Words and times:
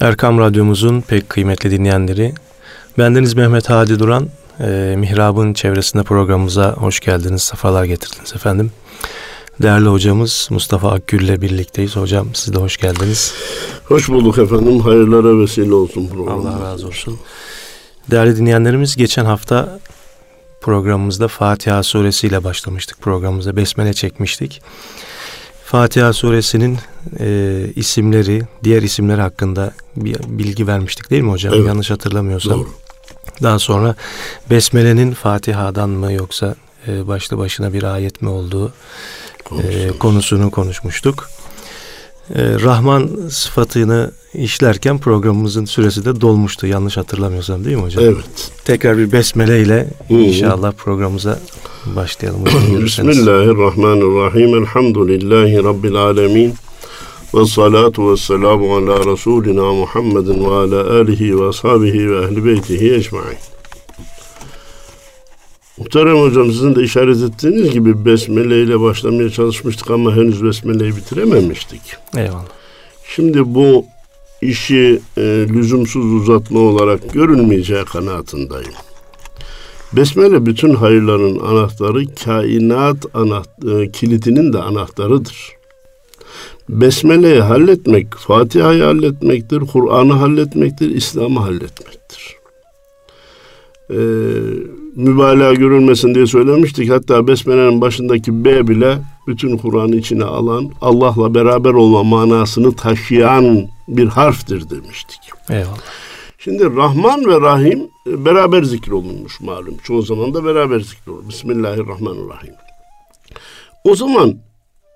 Erkam 0.00 0.38
Radyomuzun 0.38 1.00
pek 1.00 1.28
kıymetli 1.28 1.70
dinleyenleri, 1.70 2.34
bendeniz 2.98 3.34
Mehmet 3.34 3.70
Hadi 3.70 3.98
Duran, 3.98 4.28
e, 4.60 4.94
Mihrab'ın 4.98 5.54
çevresinde 5.54 6.02
programımıza 6.02 6.72
hoş 6.72 7.00
geldiniz, 7.00 7.42
sefalar 7.42 7.84
getirdiniz 7.84 8.34
efendim. 8.34 8.72
Değerli 9.62 9.88
hocamız 9.88 10.48
Mustafa 10.50 10.92
Akgül 10.92 11.20
ile 11.20 11.40
birlikteyiz. 11.40 11.96
Hocam 11.96 12.28
siz 12.32 12.54
de 12.54 12.58
hoş 12.58 12.76
geldiniz. 12.76 13.34
Hoş 13.84 14.08
bulduk 14.08 14.38
efendim. 14.38 14.80
Hayırlara 14.80 15.40
vesile 15.40 15.74
olsun 15.74 16.08
program. 16.08 16.46
Allah 16.46 16.60
razı 16.64 16.86
olsun. 16.86 17.18
Değerli 18.10 18.36
dinleyenlerimiz 18.36 18.96
geçen 18.96 19.24
hafta 19.24 19.78
programımızda 20.60 21.28
Fatiha 21.28 21.82
suresiyle 21.82 22.44
başlamıştık. 22.44 23.00
Programımızda 23.00 23.56
besmele 23.56 23.92
çekmiştik. 23.92 24.62
Fatiha 25.74 26.12
suresinin 26.12 26.78
e, 27.20 27.66
isimleri, 27.76 28.42
diğer 28.64 28.82
isimleri 28.82 29.20
hakkında 29.20 29.72
bir 29.96 30.16
bilgi 30.26 30.66
vermiştik 30.66 31.10
değil 31.10 31.22
mi 31.22 31.30
hocam? 31.30 31.54
Evet. 31.54 31.66
Yanlış 31.66 31.90
hatırlamıyorsam. 31.90 32.60
Doğru. 32.60 32.68
Daha 33.42 33.58
sonra 33.58 33.94
Besmele'nin 34.50 35.12
Fatiha'dan 35.12 35.90
mı 35.90 36.12
yoksa 36.12 36.54
e, 36.88 37.06
başlı 37.06 37.38
başına 37.38 37.72
bir 37.72 37.82
ayet 37.82 38.22
mi 38.22 38.28
olduğu 38.28 38.72
e, 39.62 39.88
konusunu 39.98 40.50
konuşmuştuk. 40.50 41.28
E, 42.34 42.42
Rahman 42.42 43.10
sıfatını 43.30 44.10
işlerken 44.34 44.98
programımızın 44.98 45.64
süresi 45.64 46.04
de 46.04 46.20
dolmuştu. 46.20 46.66
Yanlış 46.66 46.96
hatırlamıyorsam 46.96 47.64
değil 47.64 47.76
mi 47.76 47.82
hocam? 47.82 48.04
Evet. 48.04 48.50
Tekrar 48.64 48.98
bir 48.98 49.12
besmele 49.12 49.62
ile 49.62 49.88
inşallah 50.08 50.72
programımıza 50.72 51.38
başlayalım. 51.86 52.44
Bismillahirrahmanirrahim. 52.84 54.54
Elhamdülillahi 54.62 55.64
Rabbil 55.64 55.94
alemin. 55.94 56.54
Ve 57.34 57.44
salatu 57.44 58.12
ve 58.12 58.16
selamu 58.16 58.76
ala 58.76 59.12
Resulina 59.12 59.72
Muhammedin 59.72 60.44
ve 60.44 60.54
ala 60.54 61.00
alihi 61.00 61.40
ve 61.40 61.48
ashabihi 61.48 62.10
ve 62.10 62.24
ehli 62.24 62.44
beytihi 62.44 62.94
ecmain. 62.94 63.38
Muhterem 65.78 66.20
hocam 66.20 66.52
sizin 66.52 66.74
de 66.74 66.82
işaret 66.82 67.22
ettiğiniz 67.22 67.72
gibi 67.72 68.04
Besmele 68.04 68.62
ile 68.62 68.80
başlamaya 68.80 69.30
çalışmıştık 69.30 69.90
ama 69.90 70.16
henüz 70.16 70.44
Besmele'yi 70.44 70.96
bitirememiştik. 70.96 71.80
Eyvallah. 72.16 72.44
Şimdi 73.14 73.54
bu 73.54 73.86
işi 74.42 75.00
e, 75.16 75.22
lüzumsuz 75.48 76.12
uzatma 76.12 76.60
olarak 76.60 77.12
görülmeyeceği 77.12 77.84
kanaatindeyim. 77.84 78.72
Besmele 79.96 80.46
bütün 80.46 80.74
hayırların 80.74 81.38
anahtarı, 81.38 82.14
kainat 82.24 82.96
anaht 83.14 83.48
e, 83.64 83.92
kilitinin 83.92 84.52
de 84.52 84.58
anahtarıdır. 84.58 85.50
Besmele'yi 86.68 87.40
halletmek, 87.40 88.14
Fatiha'yı 88.14 88.82
halletmektir, 88.82 89.60
Kur'an'ı 89.60 90.12
halletmektir, 90.12 90.90
İslam'ı 90.90 91.40
halletmektir. 91.40 92.36
Ee, 93.90 93.96
mübalağa 94.96 95.54
görülmesin 95.54 96.14
diye 96.14 96.26
söylemiştik. 96.26 96.90
Hatta 96.90 97.26
Besmele'nin 97.26 97.80
başındaki 97.80 98.44
B 98.44 98.68
bile 98.68 98.98
bütün 99.26 99.56
Kur'an'ı 99.56 99.96
içine 99.96 100.24
alan, 100.24 100.70
Allah'la 100.80 101.34
beraber 101.34 101.70
olma 101.70 102.02
manasını 102.02 102.76
taşıyan 102.76 103.68
bir 103.88 104.06
harftir 104.06 104.70
demiştik. 104.70 105.20
Eyvallah. 105.50 105.78
Şimdi 106.44 106.76
Rahman 106.76 107.26
ve 107.26 107.40
Rahim 107.40 107.90
e, 108.06 108.24
beraber 108.24 108.62
zikrolunmuş 108.62 109.40
malum. 109.40 109.76
Çoğu 109.84 110.02
zaman 110.02 110.34
da 110.34 110.44
beraber 110.44 110.80
zikrolunur. 110.80 111.28
Bismillahirrahmanirrahim. 111.28 112.54
O 113.84 113.94
zaman 113.94 114.34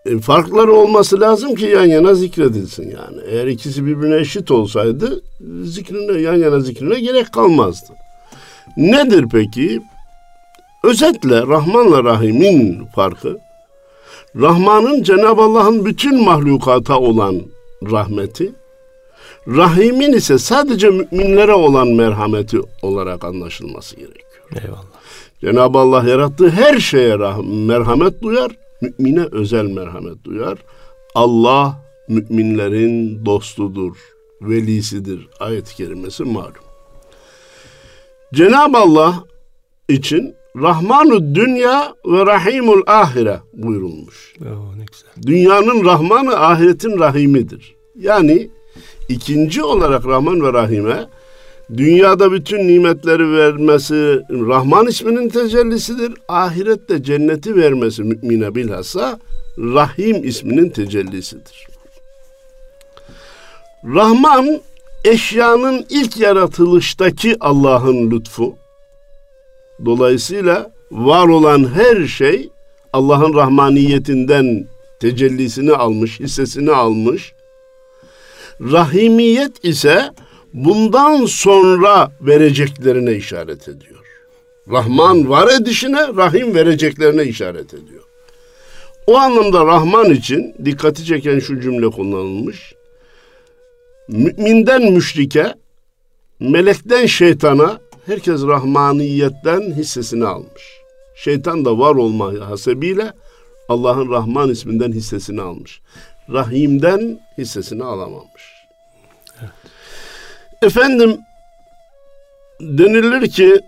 e, 0.07 0.19
farkları 0.19 0.73
olması 0.73 1.21
lazım 1.21 1.55
ki 1.55 1.67
yan 1.67 1.85
yana 1.85 2.15
zikredilsin 2.15 2.83
yani. 2.83 3.21
Eğer 3.27 3.47
ikisi 3.47 3.87
birbirine 3.87 4.17
eşit 4.17 4.51
olsaydı 4.51 5.23
zikrine 5.63 6.21
yan 6.21 6.37
yana 6.37 6.61
zikrine 6.61 7.01
gerek 7.01 7.33
kalmazdı. 7.33 7.93
Nedir 8.77 9.25
peki? 9.33 9.81
Özetle 10.85 11.47
Rahmanla 11.47 12.05
Rahim'in 12.05 12.87
farkı 12.95 13.39
Rahman'ın 14.37 15.03
Cenab-ı 15.03 15.43
Allah'ın 15.43 15.85
bütün 15.85 16.25
mahlukata 16.25 16.99
olan 16.99 17.43
rahmeti, 17.91 18.53
Rahim'in 19.49 20.13
ise 20.13 20.39
sadece 20.39 20.91
müminlere 20.91 21.53
olan 21.55 21.89
merhameti 21.89 22.59
olarak 22.83 23.25
anlaşılması 23.25 23.97
gerekiyor. 23.97 24.33
Eyvallah. 24.65 24.85
Cenab-ı 25.41 25.79
Allah 25.79 26.09
yarattığı 26.09 26.51
her 26.51 26.79
şeye 26.79 27.15
rah- 27.15 27.67
merhamet 27.67 28.23
duyar, 28.23 28.53
mümine 28.83 29.25
özel 29.33 29.65
merhamet 29.65 30.25
duyar. 30.25 30.59
Allah 31.15 31.85
müminlerin 32.09 33.25
dostudur, 33.27 33.97
velisidir. 34.43 35.29
Ayet-i 35.41 35.77
kerimesi 35.77 36.25
malum. 36.25 36.53
Cenab-ı 38.35 38.79
Allah 38.79 39.25
için 39.89 40.35
Rahmanu 40.57 41.35
dünya 41.35 41.95
ve 42.07 42.27
Rahimul 42.27 42.83
ahire 42.87 43.41
buyurulmuş. 43.53 44.35
Oo, 44.43 44.79
ne 44.79 44.85
güzel. 44.93 45.27
Dünyanın 45.27 45.85
Rahmanı 45.85 46.37
ahiretin 46.41 46.99
Rahimidir. 46.99 47.75
Yani 47.97 48.51
ikinci 49.09 49.63
olarak 49.63 50.07
Rahman 50.07 50.43
ve 50.43 50.53
Rahime 50.53 51.07
dünyada 51.77 52.33
bütün 52.33 52.69
nimetleri 52.69 53.33
vermesi 53.33 53.95
Rahman 54.31 54.87
isminin 54.87 55.29
tecellisidir. 55.29 56.15
Ahirette 56.29 57.03
cenneti 57.03 57.57
vermesi 57.57 58.03
mümine 58.03 58.55
bilhassa 58.55 59.19
Rahim 59.59 60.25
isminin 60.25 60.71
tecellisidir. 60.71 61.69
Rahman 63.85 64.61
eşyanın 65.05 65.87
ilk 65.91 66.17
yaratılıştaki 66.17 67.37
Allah'ın 67.41 68.11
lütfu. 68.11 68.57
Dolayısıyla 69.85 70.71
var 70.91 71.29
olan 71.29 71.75
her 71.75 72.07
şey 72.07 72.49
Allah'ın 72.93 73.35
rahmaniyetinden 73.35 74.67
tecellisini 75.01 75.73
almış, 75.73 76.21
hissesini 76.21 76.71
almış. 76.73 77.33
Rahimiyet 78.61 79.65
ise 79.65 80.11
bundan 80.55 81.27
sonra 81.27 82.13
vereceklerine 82.21 83.13
işaret 83.13 83.69
ediyor. 83.69 84.05
Rahman 84.71 85.29
var 85.29 85.61
edişine, 85.61 86.09
Rahim 86.17 86.55
vereceklerine 86.55 87.25
işaret 87.25 87.75
ediyor. 87.75 88.03
O 89.07 89.17
anlamda 89.17 89.67
Rahman 89.67 90.11
için 90.11 90.55
dikkati 90.65 91.05
çeken 91.05 91.39
şu 91.39 91.61
cümle 91.61 91.91
kullanılmış. 91.91 92.75
Müminden 94.09 94.93
müşrike, 94.93 95.55
melekten 96.41 97.07
şeytana 97.07 97.81
herkes 98.07 98.43
rahmaniyetten 98.43 99.61
hissesini 99.61 100.27
almış. 100.27 100.63
Şeytan 101.17 101.65
da 101.65 101.79
var 101.79 101.95
olma 101.95 102.49
hasebiyle 102.49 103.13
Allah'ın 103.69 104.11
Rahman 104.11 104.51
isminden 104.51 104.93
hissesini 104.93 105.43
almış. 105.43 105.81
Rahim'den 106.33 107.21
hissesini 107.39 107.85
alamamış. 107.85 108.67
Evet. 109.41 109.51
Efendim 110.63 111.21
denilir 112.61 113.29
ki 113.31 113.61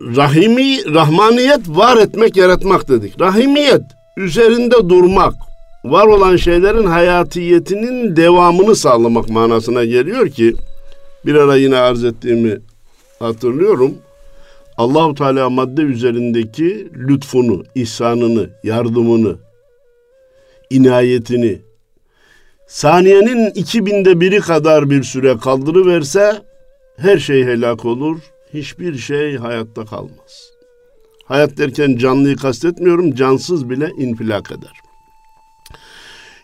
rahimi, 0.00 0.94
rahmaniyet 0.94 1.68
var 1.68 1.96
etmek, 1.96 2.36
yaratmak 2.36 2.88
dedik. 2.88 3.20
Rahimiyet 3.20 3.82
üzerinde 4.16 4.88
durmak, 4.88 5.34
var 5.84 6.06
olan 6.06 6.36
şeylerin 6.36 6.86
hayatiyetinin 6.86 8.16
devamını 8.16 8.76
sağlamak 8.76 9.28
manasına 9.28 9.84
geliyor 9.84 10.28
ki 10.28 10.54
bir 11.26 11.34
ara 11.34 11.56
yine 11.56 11.76
arz 11.76 12.04
ettiğimi 12.04 12.58
hatırlıyorum. 13.18 13.94
Allahu 14.76 15.14
Teala 15.14 15.50
madde 15.50 15.82
üzerindeki 15.82 16.90
lütfunu, 16.94 17.64
ihsanını, 17.74 18.50
yardımını, 18.64 19.36
inayetini 20.70 21.58
saniyenin 22.66 23.50
iki 23.50 23.86
binde 23.86 24.20
biri 24.20 24.40
kadar 24.40 24.90
bir 24.90 25.02
süre 25.02 25.38
kaldırıverse 25.38 26.42
her 26.96 27.18
şey 27.18 27.44
helak 27.44 27.84
olur, 27.84 28.18
hiçbir 28.54 28.98
şey 28.98 29.36
hayatta 29.36 29.84
kalmaz. 29.84 30.50
Hayat 31.24 31.58
derken 31.58 31.96
canlıyı 31.96 32.36
kastetmiyorum, 32.36 33.14
cansız 33.14 33.70
bile 33.70 33.90
infilak 33.98 34.50
eder. 34.52 34.72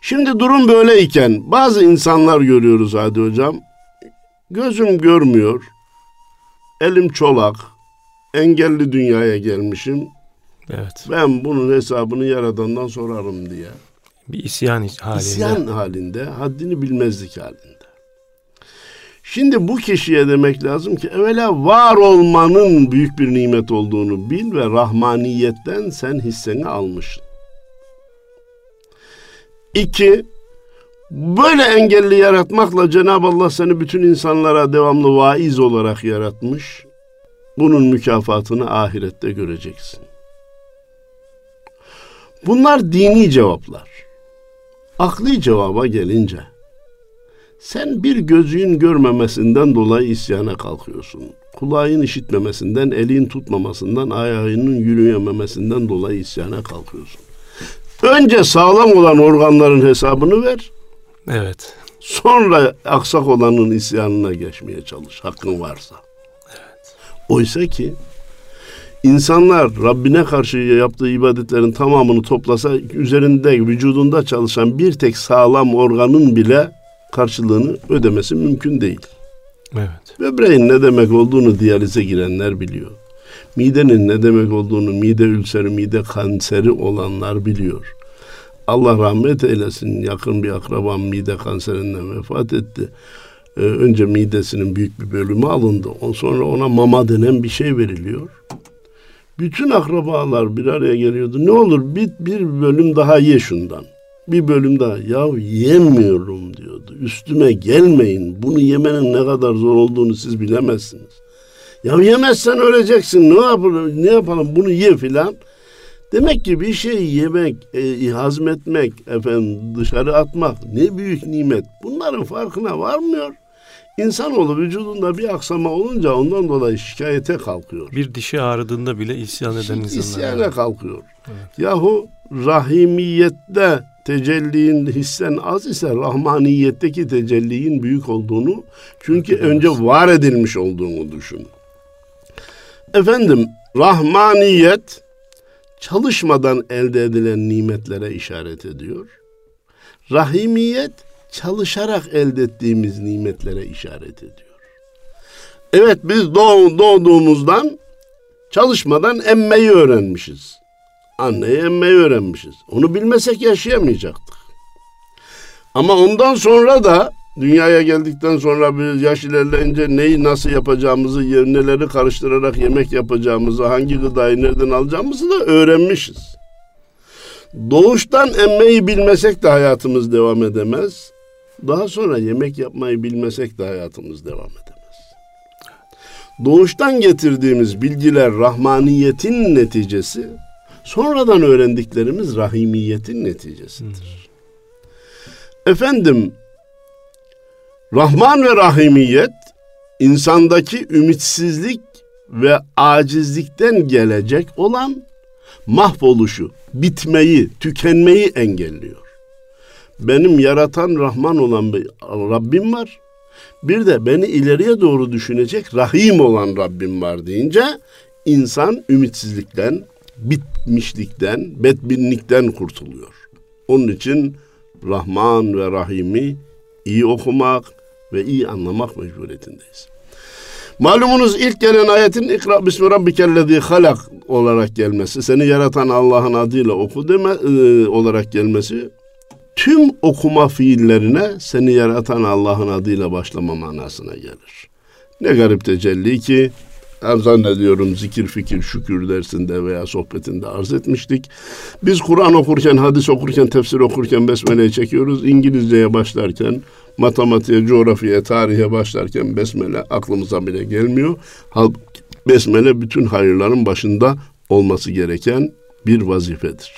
Şimdi 0.00 0.38
durum 0.38 0.68
böyleyken 0.68 1.50
bazı 1.50 1.84
insanlar 1.84 2.40
görüyoruz 2.40 2.94
Hadi 2.94 3.20
Hocam. 3.20 3.60
Gözüm 4.50 4.98
görmüyor, 4.98 5.64
elim 6.80 7.08
çolak, 7.08 7.56
engelli 8.34 8.92
dünyaya 8.92 9.38
gelmişim. 9.38 10.08
Evet. 10.70 11.06
Ben 11.10 11.44
bunun 11.44 11.72
hesabını 11.72 12.24
Yaradan'dan 12.24 12.86
sorarım 12.86 13.50
diye. 13.50 13.68
Bir 14.28 14.44
isyan 14.44 14.88
halinde. 15.00 15.22
İsyan 15.22 15.66
halinde, 15.66 16.24
haddini 16.24 16.82
bilmezlik 16.82 17.36
halinde. 17.36 17.76
Şimdi 19.22 19.68
bu 19.68 19.76
kişiye 19.76 20.28
demek 20.28 20.64
lazım 20.64 20.96
ki 20.96 21.08
evvela 21.08 21.64
var 21.64 21.96
olmanın 21.96 22.92
büyük 22.92 23.18
bir 23.18 23.34
nimet 23.34 23.70
olduğunu 23.70 24.30
bil 24.30 24.54
ve 24.54 24.64
rahmaniyetten 24.64 25.90
sen 25.90 26.20
hisseni 26.20 26.66
almışsın. 26.66 27.22
İki, 29.74 30.24
Böyle 31.10 31.62
engelli 31.62 32.14
yaratmakla 32.14 32.90
Cenab-ı 32.90 33.26
Allah 33.26 33.50
seni 33.50 33.80
bütün 33.80 34.02
insanlara 34.02 34.72
devamlı 34.72 35.16
vaiz 35.16 35.58
olarak 35.58 36.04
yaratmış. 36.04 36.84
Bunun 37.58 37.86
mükafatını 37.86 38.70
ahirette 38.70 39.32
göreceksin. 39.32 40.00
Bunlar 42.46 42.92
dini 42.92 43.30
cevaplar. 43.30 44.05
Akli 44.98 45.40
cevaba 45.40 45.86
gelince 45.86 46.38
sen 47.58 48.02
bir 48.02 48.16
gözün 48.16 48.78
görmemesinden 48.78 49.74
dolayı 49.74 50.08
isyana 50.08 50.56
kalkıyorsun. 50.56 51.22
Kulağın 51.56 52.02
işitmemesinden, 52.02 52.90
elin 52.90 53.26
tutmamasından, 53.26 54.10
ayağının 54.10 54.76
yürüyememesinden 54.76 55.88
dolayı 55.88 56.20
isyana 56.20 56.62
kalkıyorsun. 56.62 57.20
Önce 58.02 58.44
sağlam 58.44 58.92
olan 58.92 59.18
organların 59.18 59.86
hesabını 59.86 60.42
ver. 60.42 60.70
Evet. 61.30 61.74
Sonra 62.00 62.74
aksak 62.84 63.26
olanın 63.28 63.70
isyanına 63.70 64.32
geçmeye 64.32 64.82
çalış 64.82 65.20
hakkın 65.20 65.60
varsa. 65.60 65.96
Evet. 66.50 66.96
Oysa 67.28 67.66
ki 67.66 67.94
insanlar 69.06 69.70
Rabbine 69.82 70.24
karşı 70.24 70.58
yaptığı 70.58 71.08
ibadetlerin 71.08 71.72
tamamını 71.72 72.22
toplasa 72.22 72.76
üzerinde 72.76 73.66
vücudunda 73.66 74.22
çalışan 74.22 74.78
bir 74.78 74.92
tek 74.92 75.16
sağlam 75.16 75.74
organın 75.74 76.36
bile 76.36 76.70
karşılığını 77.12 77.76
ödemesi 77.88 78.34
mümkün 78.34 78.80
değil. 78.80 79.00
Evet. 79.74 80.20
Böbreğin 80.20 80.68
ne 80.68 80.82
demek 80.82 81.12
olduğunu 81.12 81.58
diyalize 81.58 82.04
girenler 82.04 82.60
biliyor. 82.60 82.90
Midenin 83.56 84.08
ne 84.08 84.22
demek 84.22 84.52
olduğunu 84.52 84.92
mide 84.92 85.22
ülseri, 85.22 85.70
mide 85.70 86.02
kanseri 86.02 86.70
olanlar 86.70 87.46
biliyor. 87.46 87.94
Allah 88.66 88.98
rahmet 88.98 89.44
eylesin 89.44 90.02
yakın 90.02 90.42
bir 90.42 90.50
akrabam 90.50 91.00
mide 91.00 91.36
kanserinden 91.36 92.18
vefat 92.18 92.52
etti. 92.52 92.88
Ee, 93.56 93.60
önce 93.60 94.06
midesinin 94.06 94.76
büyük 94.76 95.00
bir 95.00 95.12
bölümü 95.12 95.46
alındı. 95.46 95.88
On 96.00 96.12
sonra 96.12 96.44
ona 96.44 96.68
mama 96.68 97.08
denen 97.08 97.42
bir 97.42 97.48
şey 97.48 97.76
veriliyor. 97.76 98.28
Bütün 99.38 99.70
akrabalar 99.70 100.56
bir 100.56 100.66
araya 100.66 100.96
geliyordu. 100.96 101.46
Ne 101.46 101.50
olur 101.50 101.94
bir, 101.94 102.10
bir 102.20 102.60
bölüm 102.60 102.96
daha 102.96 103.18
ye 103.18 103.38
şundan. 103.38 103.84
Bir 104.28 104.48
bölüm 104.48 104.80
daha. 104.80 104.98
Ya 104.98 105.26
yemiyorum 105.38 106.56
diyordu. 106.56 106.94
Üstüme 107.00 107.52
gelmeyin. 107.52 108.42
Bunu 108.42 108.60
yemenin 108.60 109.12
ne 109.12 109.26
kadar 109.26 109.54
zor 109.54 109.74
olduğunu 109.74 110.14
siz 110.14 110.40
bilemezsiniz. 110.40 111.20
Ya 111.84 112.02
yemezsen 112.02 112.58
öleceksin. 112.58 113.34
Ne 113.34 113.40
yapalım? 113.40 114.02
Ne 114.02 114.10
yapalım? 114.10 114.48
Bunu 114.56 114.70
ye 114.70 114.96
filan. 114.96 115.36
Demek 116.12 116.44
ki 116.44 116.60
bir 116.60 116.72
şey 116.72 117.06
yemek, 117.06 117.56
e, 117.74 118.08
hazmetmek, 118.08 118.92
efendim 119.06 119.74
dışarı 119.76 120.16
atmak 120.16 120.64
ne 120.72 120.98
büyük 120.98 121.26
nimet. 121.26 121.64
Bunların 121.82 122.24
farkına 122.24 122.78
varmıyor. 122.78 123.34
İnsanoğlu 123.98 124.56
vücudunda 124.56 125.18
bir 125.18 125.34
aksama 125.34 125.70
olunca 125.70 126.12
ondan 126.12 126.48
dolayı 126.48 126.78
şikayete 126.78 127.36
kalkıyor. 127.36 127.92
Bir 127.92 128.14
dişi 128.14 128.40
ağrıdığında 128.40 128.98
bile 128.98 129.16
isyan 129.16 129.52
eden 129.52 129.60
insanlar. 129.60 129.84
İsyana 129.84 130.44
evet. 130.44 130.54
kalkıyor. 130.54 131.02
Evet. 131.26 131.58
Yahu 131.58 132.08
rahimiyette 132.30 133.80
tecelliğin 134.04 134.86
hissen 134.86 135.36
az 135.42 135.66
ise 135.66 135.88
rahmaniyetteki 135.88 137.08
tecelliğin 137.08 137.82
büyük 137.82 138.08
olduğunu 138.08 138.64
çünkü 139.00 139.34
evet, 139.34 139.44
önce 139.44 139.68
var 139.68 140.08
edilmiş 140.08 140.56
olduğunu 140.56 141.12
düşün. 141.12 141.48
Efendim 142.94 143.48
rahmaniyet 143.76 145.02
çalışmadan 145.80 146.64
elde 146.70 147.04
edilen 147.04 147.48
nimetlere 147.48 148.14
işaret 148.14 148.64
ediyor. 148.64 149.06
Rahimiyet 150.12 150.92
çalışarak 151.36 152.04
elde 152.12 152.42
ettiğimiz 152.42 152.98
nimetlere 152.98 153.66
işaret 153.66 154.18
ediyor. 154.18 154.56
Evet 155.72 155.98
biz 156.02 156.34
doğ, 156.34 156.78
doğduğumuzdan 156.78 157.78
çalışmadan 158.50 159.20
emmeyi 159.26 159.70
öğrenmişiz. 159.70 160.56
Anneyi 161.18 161.58
emmeyi 161.58 161.94
öğrenmişiz. 161.94 162.54
Onu 162.70 162.94
bilmesek 162.94 163.42
yaşayamayacaktık. 163.42 164.36
Ama 165.74 165.92
ondan 165.92 166.34
sonra 166.34 166.84
da 166.84 167.12
dünyaya 167.40 167.82
geldikten 167.82 168.36
sonra 168.36 168.78
bir 168.78 169.00
yaş 169.00 169.24
ilerleyince 169.24 169.86
neyi 169.88 170.24
nasıl 170.24 170.50
yapacağımızı, 170.50 171.20
neleri 171.52 171.88
karıştırarak 171.88 172.56
yemek 172.56 172.92
yapacağımızı, 172.92 173.66
hangi 173.66 173.96
gıdayı 173.96 174.42
nereden 174.42 174.70
alacağımızı 174.70 175.30
da 175.30 175.34
öğrenmişiz. 175.44 176.36
Doğuştan 177.70 178.30
emmeyi 178.34 178.86
bilmesek 178.86 179.42
de 179.42 179.48
hayatımız 179.48 180.12
devam 180.12 180.42
edemez. 180.42 181.15
Daha 181.66 181.88
sonra 181.88 182.18
yemek 182.18 182.58
yapmayı 182.58 183.02
bilmesek 183.02 183.58
de 183.58 183.66
hayatımız 183.66 184.24
devam 184.24 184.50
edemez. 184.50 184.76
Doğuştan 186.44 187.00
getirdiğimiz 187.00 187.82
bilgiler 187.82 188.32
rahmaniyetin 188.32 189.54
neticesi, 189.54 190.28
sonradan 190.84 191.42
öğrendiklerimiz 191.42 192.36
rahimiyetin 192.36 193.24
neticesidir. 193.24 194.28
Efendim, 195.66 196.32
Rahman 197.94 198.42
ve 198.42 198.56
Rahimiyet 198.56 199.30
insandaki 200.00 200.86
ümitsizlik 200.90 201.80
ve 202.28 202.58
acizlikten 202.76 203.88
gelecek 203.88 204.48
olan 204.56 205.02
mahvoluşu, 205.66 206.50
bitmeyi, 206.74 207.50
tükenmeyi 207.60 208.26
engelliyor. 208.26 209.05
Benim 210.00 210.38
yaratan 210.38 210.96
Rahman 210.98 211.36
olan 211.36 211.72
bir 211.72 211.86
Rabbim 212.02 212.72
var. 212.72 213.00
Bir 213.62 213.86
de 213.86 214.06
beni 214.06 214.26
ileriye 214.26 214.80
doğru 214.80 215.12
düşünecek 215.12 215.74
Rahim 215.74 216.20
olan 216.20 216.56
Rabbim 216.56 217.02
var 217.02 217.26
deyince 217.26 217.64
insan 218.24 218.84
ümitsizlikten, 218.88 219.84
bitmişlikten, 220.16 221.52
bedbinlikten 221.56 222.50
kurtuluyor. 222.50 223.14
Onun 223.68 223.88
için 223.88 224.36
Rahman 224.88 225.58
ve 225.58 225.70
Rahim'i 225.70 226.36
iyi 226.84 227.06
okumak 227.06 227.64
ve 228.12 228.24
iyi 228.24 228.48
anlamak 228.48 228.96
mecburiyetindeyiz. 228.96 229.88
Malumunuz 230.78 231.40
ilk 231.40 231.60
gelen 231.60 231.88
ayetin 231.88 232.28
ikra 232.28 232.66
bismi 232.66 232.90
rabbikellezi 232.90 233.58
halak 233.58 233.98
olarak 234.28 234.76
gelmesi, 234.76 235.22
seni 235.22 235.46
yaratan 235.46 235.88
Allah'ın 235.88 236.34
adıyla 236.34 236.72
oku 236.72 237.08
deme 237.08 237.30
e, 237.30 237.86
olarak 237.86 238.32
gelmesi 238.32 238.90
tüm 239.56 239.90
okuma 240.02 240.48
fiillerine 240.48 241.30
seni 241.40 241.72
yaratan 241.72 242.22
Allah'ın 242.22 242.68
adıyla 242.68 243.12
başlama 243.12 243.54
manasına 243.54 244.14
gelir. 244.14 244.68
Ne 245.20 245.32
garip 245.32 245.64
tecelli 245.64 246.20
ki 246.20 246.50
ben 247.02 247.16
zannediyorum 247.16 247.96
zikir 247.96 248.26
fikir 248.26 248.62
şükür 248.62 249.08
dersinde 249.08 249.64
veya 249.64 249.86
sohbetinde 249.86 250.46
arz 250.46 250.72
etmiştik. 250.72 251.30
Biz 251.82 252.00
Kur'an 252.00 252.34
okurken, 252.34 252.76
hadis 252.76 253.08
okurken, 253.08 253.46
tefsir 253.46 253.78
okurken 253.78 254.28
besmeleyi 254.28 254.72
çekiyoruz. 254.72 255.24
İngilizceye 255.24 255.94
başlarken, 255.94 256.62
matematiğe, 256.98 257.66
coğrafyaya, 257.66 258.22
tarihe 258.22 258.70
başlarken 258.70 259.36
besmele 259.36 259.82
aklımıza 259.82 260.46
bile 260.46 260.64
gelmiyor. 260.64 261.16
Besmele 262.28 262.80
bütün 262.80 263.06
hayırların 263.06 263.66
başında 263.66 264.16
olması 264.48 264.90
gereken 264.92 265.52
bir 265.86 266.02
vazifedir. 266.02 266.72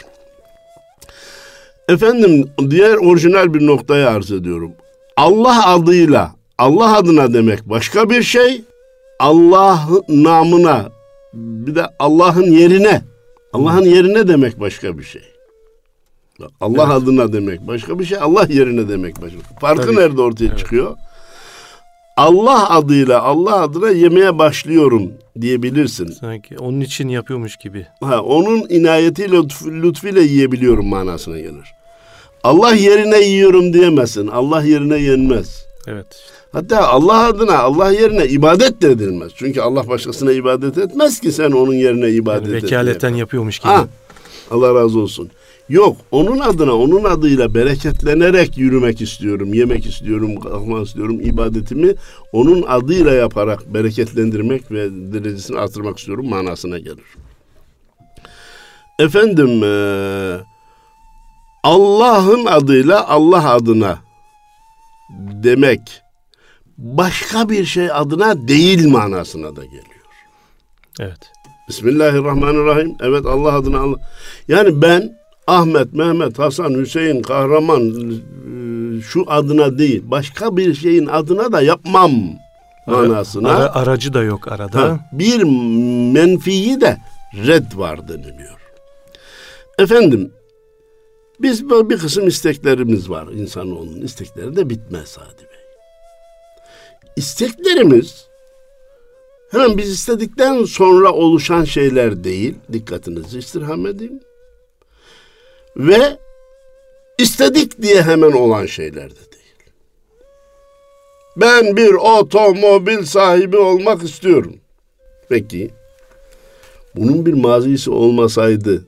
Efendim 1.89 2.51
diğer 2.71 2.95
orijinal 2.95 3.55
bir 3.55 3.67
noktaya 3.67 4.11
arz 4.11 4.33
ediyorum. 4.33 4.73
Allah 5.17 5.67
adıyla, 5.67 6.35
Allah 6.59 6.97
adına 6.97 7.35
demek 7.35 7.69
başka 7.69 8.11
bir 8.11 8.23
şey. 8.23 8.63
Allah 9.19 9.89
namına 10.09 10.89
bir 11.35 11.75
de 11.75 11.87
Allah'ın 11.99 12.51
yerine 12.51 13.03
Allah'ın 13.53 13.85
yerine 13.85 14.29
demek 14.29 14.61
başka 14.61 14.99
bir 14.99 15.03
şey. 15.03 15.23
Allah 16.61 16.85
evet. 16.87 17.03
adına 17.03 17.33
demek 17.33 17.67
başka 17.67 17.99
bir 17.99 18.05
şey. 18.05 18.19
Allah 18.21 18.47
yerine 18.49 18.89
demek 18.89 19.23
başka. 19.23 19.39
Farkı 19.61 19.87
Tabii. 19.87 19.97
nerede 19.97 20.23
ortaya 20.23 20.47
evet. 20.47 20.59
çıkıyor? 20.59 20.97
Allah 22.17 22.71
adıyla 22.71 23.23
Allah 23.23 23.63
adına 23.63 23.91
yemeye 23.91 24.39
başlıyorum 24.39 25.13
diyebilirsin. 25.41 26.07
Sanki 26.07 26.59
onun 26.59 26.81
için 26.81 27.09
yapıyormuş 27.09 27.57
gibi. 27.57 27.87
Ha, 28.01 28.23
onun 28.23 28.67
inayetiyle 28.69 29.37
lütfuyla 29.67 30.23
yiyebiliyorum 30.23 30.87
manasına 30.87 31.39
gelir. 31.39 31.78
Allah 32.45 32.75
yerine 32.75 33.21
yiyorum 33.21 33.73
diyemezsin. 33.73 34.27
Allah 34.27 34.63
yerine 34.63 34.99
yenmez. 34.99 35.67
Evet. 35.87 36.07
Hatta 36.53 36.89
Allah 36.89 37.27
adına 37.27 37.59
Allah 37.59 37.93
yerine 37.93 38.27
ibadet 38.27 38.83
de 38.83 38.91
edilmez. 38.91 39.33
Çünkü 39.37 39.61
Allah 39.61 39.89
başkasına 39.89 40.33
ibadet 40.33 40.79
etmez 40.79 41.21
ki 41.21 41.33
sen 41.33 41.51
onun 41.51 41.75
yerine 41.75 42.11
ibadet 42.11 42.49
yani 42.49 42.63
Vekaleten 42.63 43.13
et. 43.13 43.19
yapıyormuş 43.19 43.59
gibi. 43.59 43.69
Ha, 43.69 43.87
Allah 44.51 44.75
razı 44.75 44.99
olsun. 44.99 45.31
Yok 45.69 45.97
onun 46.11 46.39
adına 46.39 46.73
onun 46.77 47.05
adıyla 47.05 47.55
bereketlenerek 47.55 48.59
yürümek 48.59 49.01
istiyorum, 49.01 49.55
yemek 49.55 49.87
istiyorum, 49.87 50.41
kalkmak 50.41 50.87
istiyorum, 50.87 51.21
ibadetimi 51.21 51.95
onun 52.33 52.63
adıyla 52.63 53.13
yaparak 53.15 53.75
bereketlendirmek 53.75 54.71
ve 54.71 54.89
derecesini 54.91 55.59
artırmak 55.59 55.99
istiyorum 55.99 56.29
manasına 56.29 56.79
gelir. 56.79 57.05
Efendim 58.99 59.63
Allah'ın 61.69 62.47
adıyla 62.47 63.09
Allah 63.09 63.51
adına 63.51 63.99
demek 65.19 66.03
başka 66.79 67.49
bir 67.49 67.65
şey 67.65 67.93
adına 67.93 68.49
değil 68.49 68.89
manasına 68.89 69.57
da 69.57 69.65
geliyor. 69.65 69.85
Evet. 71.01 71.33
Bismillahirrahmanirrahim. 71.69 72.97
Evet 73.01 73.27
Allah 73.27 73.53
adına 73.53 73.79
Allah. 73.79 73.97
Yani 74.49 74.83
ben 74.83 75.19
Ahmet, 75.47 75.93
Mehmet, 75.93 76.39
Hasan, 76.39 76.75
Hüseyin, 76.75 77.23
Kahraman 77.23 77.91
e, 77.91 79.01
şu 79.03 79.25
adına 79.27 79.79
değil 79.79 80.03
başka 80.07 80.57
bir 80.57 80.75
şeyin 80.75 81.07
adına 81.07 81.53
da 81.53 81.61
yapmam 81.63 82.13
manasına. 82.87 83.51
Ara, 83.51 83.75
aracı 83.75 84.15
da 84.15 84.23
yok 84.23 84.53
arada. 84.53 84.81
Ha, 84.81 84.99
bir 85.13 85.43
menfiyi 86.13 86.81
de 86.81 86.99
red 87.47 87.77
var 87.77 88.09
deniliyor. 88.09 88.59
Efendim 89.79 90.33
biz 91.41 91.71
bir 91.71 91.99
kısım 91.99 92.29
isteklerimiz 92.29 93.11
var 93.11 93.27
insanoğlunun 93.27 94.01
istekleri 94.01 94.57
de 94.57 94.71
bitmez 94.71 95.09
Sadi 95.09 95.39
Bey. 95.39 95.59
İsteklerimiz 97.17 98.27
hemen 99.51 99.79
biz 99.79 99.91
istedikten 99.91 100.65
sonra 100.65 101.13
oluşan 101.13 101.65
şeyler 101.65 102.25
değil. 102.25 102.55
Dikkatinizi 102.73 103.39
istirham 103.39 103.87
edeyim. 103.87 104.21
Ve 105.77 106.19
istedik 107.19 107.83
diye 107.83 108.03
hemen 108.03 108.33
olan 108.33 108.67
şeyler 108.67 109.11
de 109.11 109.33
değil. 109.33 109.73
Ben 111.37 111.77
bir 111.77 111.93
otomobil 111.93 113.05
sahibi 113.05 113.57
olmak 113.57 114.03
istiyorum. 114.03 114.57
Peki 115.29 115.71
bunun 116.97 117.27
bir 117.27 117.35
mazisi 117.35 117.91
olmasaydı 117.91 118.85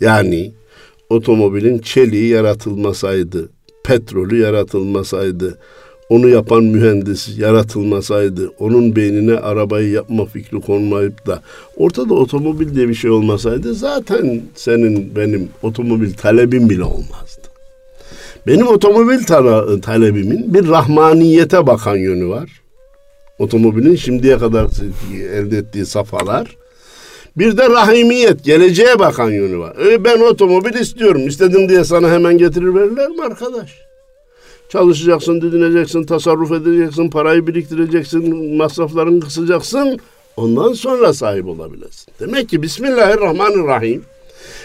yani 0.00 0.52
otomobilin 1.14 1.78
çeliği 1.78 2.28
yaratılmasaydı, 2.28 3.48
petrolü 3.84 4.40
yaratılmasaydı, 4.40 5.58
onu 6.08 6.28
yapan 6.28 6.64
mühendis 6.64 7.38
yaratılmasaydı, 7.38 8.50
onun 8.58 8.96
beynine 8.96 9.38
arabayı 9.38 9.90
yapma 9.90 10.24
fikri 10.24 10.60
konmayıp 10.60 11.26
da 11.26 11.42
ortada 11.76 12.14
otomobil 12.14 12.74
diye 12.74 12.88
bir 12.88 12.94
şey 12.94 13.10
olmasaydı 13.10 13.74
zaten 13.74 14.42
senin 14.54 15.16
benim 15.16 15.48
otomobil 15.62 16.12
talebim 16.12 16.70
bile 16.70 16.84
olmazdı. 16.84 17.48
Benim 18.46 18.66
otomobil 18.66 19.24
talebimin 19.82 20.54
bir 20.54 20.68
rahmaniyete 20.68 21.66
bakan 21.66 21.96
yönü 21.96 22.28
var. 22.28 22.50
Otomobilin 23.38 23.96
şimdiye 23.96 24.38
kadar 24.38 24.66
elde 25.32 25.58
ettiği 25.58 25.86
safhalar. 25.86 26.56
Bir 27.36 27.56
de 27.56 27.70
rahimiyet, 27.70 28.44
geleceğe 28.44 28.98
bakan 28.98 29.30
yönü 29.30 29.58
var. 29.58 29.76
E 29.76 30.04
ben 30.04 30.20
otomobil 30.20 30.74
istiyorum. 30.74 31.28
İstedim 31.28 31.68
diye 31.68 31.84
sana 31.84 32.10
hemen 32.10 32.38
getirir 32.38 32.74
verirler 32.74 33.08
mi 33.08 33.22
arkadaş? 33.22 33.78
Çalışacaksın, 34.68 35.40
didineceksin, 35.40 36.04
tasarruf 36.04 36.52
edeceksin, 36.52 37.10
parayı 37.10 37.46
biriktireceksin, 37.46 38.56
masraflarını 38.56 39.20
kısacaksın. 39.20 39.98
Ondan 40.36 40.72
sonra 40.72 41.12
sahip 41.12 41.46
olabilirsin. 41.46 42.12
Demek 42.20 42.48
ki 42.48 42.62
Bismillahirrahmanirrahim. 42.62 44.02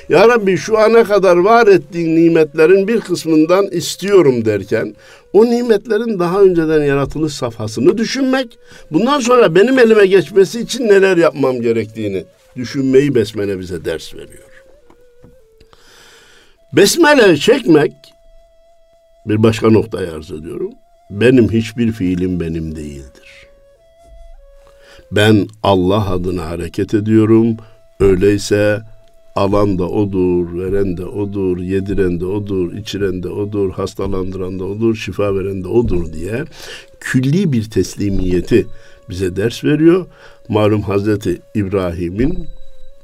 Ya 0.09 0.27
Rabbi 0.27 0.57
şu 0.57 0.77
ana 0.77 1.03
kadar 1.03 1.37
var 1.37 1.67
ettiğin 1.67 2.15
nimetlerin 2.15 2.87
bir 2.87 2.99
kısmından 2.99 3.67
istiyorum 3.67 4.45
derken 4.45 4.95
o 5.33 5.45
nimetlerin 5.45 6.19
daha 6.19 6.41
önceden 6.41 6.83
yaratılış 6.83 7.33
safhasını 7.33 7.97
düşünmek, 7.97 8.57
bundan 8.91 9.19
sonra 9.19 9.55
benim 9.55 9.79
elime 9.79 10.05
geçmesi 10.05 10.59
için 10.59 10.87
neler 10.87 11.17
yapmam 11.17 11.61
gerektiğini 11.61 12.25
düşünmeyi 12.59 13.15
besmele 13.15 13.59
bize 13.59 13.85
ders 13.85 14.13
veriyor. 14.15 14.63
Besmele 16.73 17.37
çekmek 17.37 17.93
bir 19.25 19.43
başka 19.43 19.69
noktaya 19.69 20.15
arz 20.15 20.31
ediyorum. 20.31 20.71
Benim 21.09 21.51
hiçbir 21.51 21.91
fiilim 21.91 22.39
benim 22.39 22.75
değildir. 22.75 23.47
Ben 25.11 25.47
Allah 25.63 26.09
adına 26.09 26.49
hareket 26.49 26.93
ediyorum. 26.93 27.57
Öyleyse 27.99 28.81
alan 29.35 29.79
da 29.79 29.89
odur, 29.89 30.59
veren 30.59 30.97
de 30.97 31.05
odur, 31.05 31.57
yediren 31.57 32.19
de 32.19 32.25
odur, 32.25 32.73
içiren 32.73 33.23
de 33.23 33.29
odur, 33.29 33.71
hastalandıran 33.71 34.59
da 34.59 34.63
odur, 34.63 34.95
şifa 34.95 35.35
veren 35.35 35.63
de 35.63 35.67
odur 35.67 36.13
diye 36.13 36.45
külli 36.99 37.53
bir 37.53 37.69
teslimiyeti 37.69 38.67
bize 39.09 39.35
ders 39.35 39.63
veriyor. 39.63 40.05
Malum 40.49 40.81
Hazreti 40.81 41.41
İbrahim'in 41.55 42.47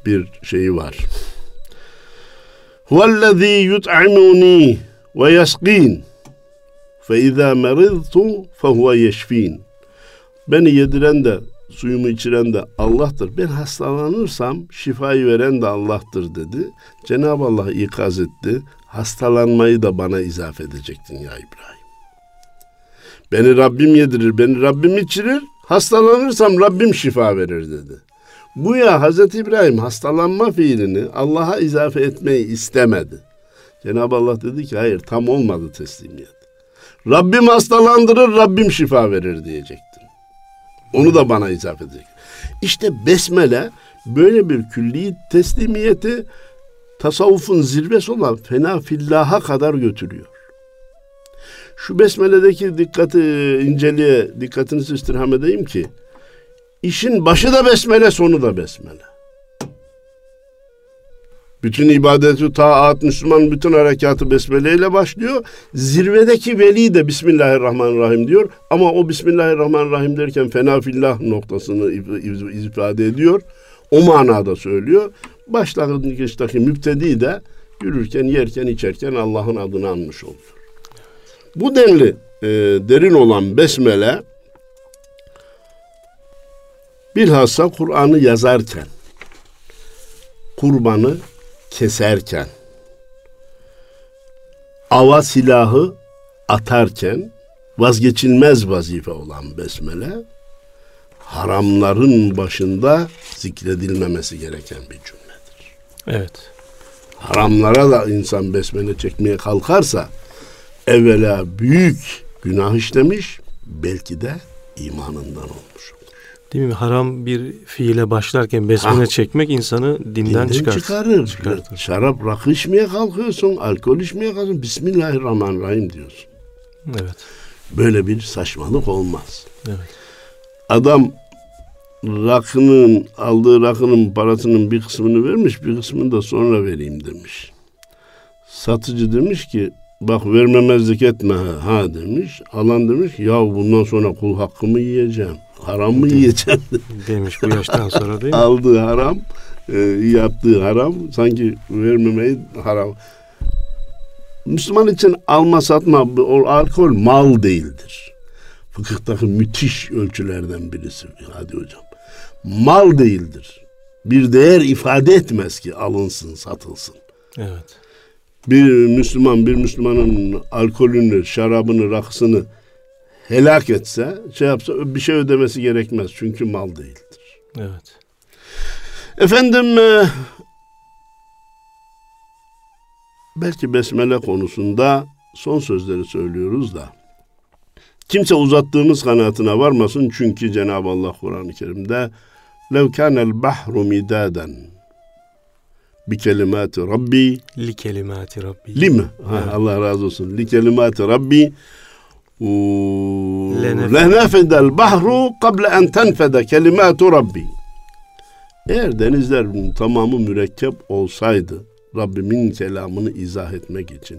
bir 0.06 0.28
şeyi 0.44 0.76
var. 0.76 0.98
Huvellezî 2.86 3.46
yut'imuni 3.46 4.78
ve 5.16 5.32
yasqin 5.32 6.04
fe 7.02 7.20
izâ 7.20 7.56
meridtu 7.56 8.46
fehuve 8.62 8.98
yeşfin. 8.98 9.62
Beni 10.48 10.72
yediren 10.72 11.24
de 11.24 11.40
suyumu 11.70 12.10
içiren 12.10 12.54
de 12.54 12.66
Allah'tır. 12.78 13.38
Ben 13.38 13.48
hastalanırsam 13.48 14.72
şifayı 14.72 15.26
veren 15.26 15.62
de 15.62 15.68
Allah'tır 15.68 16.36
dedi. 16.36 16.70
Cenab-ı 17.06 17.44
Allah 17.44 17.72
ikaz 17.72 18.20
etti. 18.20 18.62
Hastalanmayı 18.88 19.82
da 19.82 19.98
bana 19.98 20.20
izafe 20.20 20.64
edecektin 20.64 21.16
ya 21.16 21.32
İbrahim. 21.32 21.86
Beni 23.32 23.58
Rabbim 23.58 23.96
yedirir, 23.96 24.38
beni 24.38 24.62
Rabbim 24.62 24.98
içirir. 24.98 25.44
Hastalanırsam 25.66 26.60
Rabbim 26.60 26.94
şifa 26.94 27.38
verir 27.38 27.72
dedi. 27.72 27.94
Bu 28.56 28.76
ya 28.76 29.02
Hazreti 29.02 29.38
İbrahim 29.38 29.78
hastalanma 29.78 30.52
fiilini 30.52 31.06
Allah'a 31.16 31.58
izafe 31.58 32.02
etmeyi 32.02 32.46
istemedi. 32.46 33.16
Cenab-ı 33.84 34.16
Allah 34.16 34.42
dedi 34.42 34.66
ki 34.66 34.78
hayır 34.78 35.00
tam 35.00 35.30
olmadı 35.30 35.72
teslimiyet. 35.72 36.36
Rabbim 37.08 37.48
hastalandırır, 37.48 38.36
Rabbim 38.38 38.72
şifa 38.72 39.12
verir 39.12 39.46
diyecektin. 39.46 40.04
Onu 40.94 41.16
da 41.16 41.30
bana 41.30 41.50
izafe 41.50 41.84
edecek. 41.84 42.06
İşte 42.62 43.06
besmele 43.06 43.70
böyle 44.06 44.50
bir 44.50 44.70
külli 44.70 45.16
teslimiyeti 45.32 46.26
tasavvufun 47.00 47.62
zirvesi 47.62 48.12
olan 48.12 48.36
fena 48.36 48.80
fillaha 48.80 49.40
kadar 49.40 49.74
götürüyor. 49.74 50.26
Şu 51.76 52.00
besmeledeki 52.00 52.78
dikkati 52.78 53.20
inceliğe 53.64 54.42
dikkatinizi 54.42 54.96
istirham 54.96 55.34
edeyim 55.34 55.66
ki 55.66 55.86
işin 56.84 57.26
başı 57.26 57.54
da 57.54 57.66
besmele 57.66 58.12
sonu 58.12 58.42
da 58.42 58.58
besmele. 58.58 59.16
Bütün 61.64 61.90
ibadeti, 61.90 62.54
taat, 62.54 63.04
Müslüman 63.04 63.52
bütün 63.52 63.74
harekatı 63.74 64.32
besmeleyle 64.32 64.94
başlıyor. 64.94 65.46
Zirvedeki 65.74 66.60
veli 66.60 66.94
de 66.94 67.08
Bismillahirrahmanirrahim 67.08 68.28
diyor. 68.28 68.50
Ama 68.70 68.92
o 68.92 69.10
Bismillahirrahmanirrahim 69.10 70.18
derken 70.18 70.50
fena 70.50 70.82
fillah 70.82 71.22
noktasını 71.22 71.92
ifade 72.52 73.06
ediyor. 73.06 73.42
O 73.92 74.02
manada 74.02 74.56
söylüyor. 74.56 75.12
Başlangıçtaki 75.48 76.60
müptedi 76.60 77.20
de 77.20 77.42
yürürken, 77.84 78.24
yerken, 78.24 78.68
içerken 78.68 79.16
Allah'ın 79.16 79.56
adını 79.56 79.90
anmış 79.90 80.24
oluyor. 80.24 80.55
Bu 81.56 81.76
denli 81.76 82.16
e, 82.42 82.48
derin 82.90 83.14
olan 83.14 83.58
besmele 83.58 84.24
bilhassa 87.16 87.68
Kur'an'ı 87.68 88.20
yazarken, 88.20 88.88
kurbanı 90.58 91.18
keserken, 91.70 92.48
ava 94.90 95.24
silahı 95.24 95.96
atarken 96.48 97.32
vazgeçilmez 97.78 98.70
vazife 98.70 99.12
olan 99.12 99.58
besmele 99.58 100.10
haramların 101.20 102.38
başında 102.38 103.08
zikredilmemesi 103.36 104.40
gereken 104.40 104.82
bir 104.82 105.00
cümledir. 105.06 105.76
Evet. 106.08 106.52
Haramlara 107.18 107.92
da 107.92 108.06
insan 108.06 108.54
besmele 108.54 108.98
çekmeye 108.98 109.38
kalkarsa 109.38 110.10
evvela 110.88 111.60
büyük 111.60 112.24
günah 112.42 112.76
işlemiş 112.76 113.40
belki 113.66 114.22
de 114.22 114.36
imanından 114.78 115.44
olmuş 115.44 115.94
olur. 115.94 116.12
Değil 116.54 116.66
mi? 116.66 116.74
Haram 116.74 117.26
bir 117.26 117.54
fiile 117.66 118.10
başlarken 118.10 118.70
besmele 118.70 118.96
ha. 118.96 119.06
çekmek 119.06 119.50
insanı 119.50 120.00
dinden, 120.00 120.26
dinden 120.26 120.48
çıkartır. 120.48 120.82
çıkarır. 120.82 121.28
çıkartır. 121.28 121.78
Şarap 121.78 122.26
rakı 122.26 122.52
içmeye 122.52 122.88
kalkıyorsun, 122.88 123.56
alkol 123.56 124.00
içmeye 124.00 124.34
kalkıyorsun. 124.34 124.62
Bismillahirrahmanirrahim 124.62 125.94
diyorsun. 125.94 126.26
Evet. 126.88 127.16
Böyle 127.72 128.08
bir 128.08 128.22
saçmalık 128.22 128.88
olmaz. 128.88 129.46
Evet. 129.68 129.90
Adam 130.70 131.12
rakının 132.04 133.08
aldığı 133.18 133.62
rakının 133.62 134.14
parasının 134.14 134.72
bir 134.72 134.82
kısmını 134.82 135.30
vermiş, 135.30 135.64
bir 135.64 135.76
kısmını 135.76 136.12
da 136.12 136.22
sonra 136.22 136.66
vereyim 136.66 137.06
demiş. 137.06 137.52
Satıcı 138.48 139.14
demiş 139.14 139.48
ki 139.48 139.72
bak 140.08 140.26
vermemezlik 140.26 141.02
etme 141.02 141.34
ha 141.36 141.94
demiş. 141.94 142.42
Alan 142.54 142.90
demiş 142.90 143.20
ya 143.20 143.42
bundan 143.42 143.84
sonra 143.84 144.14
kul 144.14 144.38
hakkımı 144.38 144.80
yiyeceğim. 144.80 145.38
Haram 145.60 145.94
mı 145.94 146.08
yiyeceğim? 146.08 146.62
Demiş 147.08 147.44
bu 147.44 147.50
yaştan 147.50 147.90
sonra 147.90 148.22
değil 148.22 148.34
mi? 148.34 148.40
Aldığı 148.40 148.78
haram, 148.78 149.18
e, 149.70 149.78
yaptığı 150.18 150.62
haram 150.62 150.96
sanki 151.12 151.56
vermemeyi 151.70 152.40
haram. 152.64 152.96
Müslüman 154.46 154.88
için 154.88 155.16
alma 155.28 155.62
satma 155.62 156.02
o 156.18 156.48
alkol 156.48 156.94
mal 156.94 157.44
değildir. 157.44 158.14
Fıkıhtaki 158.72 159.26
müthiş 159.26 159.92
ölçülerden 159.92 160.72
birisi 160.72 161.08
hadi 161.34 161.54
hocam. 161.54 161.82
Mal 162.44 162.98
değildir. 162.98 163.66
Bir 164.06 164.34
değer 164.34 164.62
ifade 164.62 165.14
etmez 165.14 165.60
ki 165.60 165.76
alınsın, 165.76 166.36
satılsın. 166.36 166.96
Evet. 167.38 167.85
Bir 168.48 168.64
Müslüman 168.98 169.46
bir 169.46 169.56
Müslümanın 169.56 170.42
alkolünü, 170.52 171.26
şarabını, 171.26 171.92
rakısını 171.92 172.44
helak 173.28 173.70
etse, 173.70 174.18
şey 174.34 174.48
yapsa 174.48 174.96
bir 174.96 175.00
şey 175.00 175.16
ödemesi 175.16 175.62
gerekmez. 175.62 176.12
Çünkü 176.16 176.46
mal 176.46 176.76
değildir. 176.76 177.40
Evet. 177.58 178.00
Efendim 179.18 179.80
e, 179.80 180.06
belki 183.36 183.74
besmele 183.74 184.18
konusunda 184.18 185.06
son 185.36 185.60
sözleri 185.60 186.06
söylüyoruz 186.06 186.76
da 186.76 186.90
kimse 188.10 188.36
uzattığımız 188.36 189.04
kanaatine 189.04 189.60
varmasın 189.60 190.12
çünkü 190.18 190.52
Cenab-ı 190.52 190.90
Allah 190.90 191.12
Kur'an-ı 191.12 191.54
Kerim'de 191.54 192.12
lev 192.74 192.92
kânel 192.92 193.44
bahru 193.44 193.84
midâden 193.84 194.75
bi 196.09 196.17
kelimati 196.19 196.81
rabbi 196.81 197.39
Li 197.59 197.75
kelimati 197.75 198.43
Rabbi. 198.43 198.81
li 198.81 198.91
mi? 198.91 199.03
Ha, 199.27 199.45
Allah 199.53 199.81
razı 199.81 200.05
olsun. 200.05 200.37
Li 200.37 200.47
kelimati 200.47 201.03
rabbi 201.09 201.53
Lenef- 203.63 203.93
lenefedel 203.95 204.79
bahru 204.79 205.31
kable 205.43 205.67
en 205.67 205.87
tenfede 205.87 206.45
kelimatu 206.47 207.13
rabbi. 207.13 207.45
Eğer 208.69 208.99
denizler 208.99 209.47
tamamı 209.79 210.19
mürekkep 210.19 210.75
olsaydı 210.89 211.65
Rabbimin 211.97 212.51
kelamını 212.51 213.11
izah 213.11 213.53
etmek 213.53 213.91
için 213.91 214.19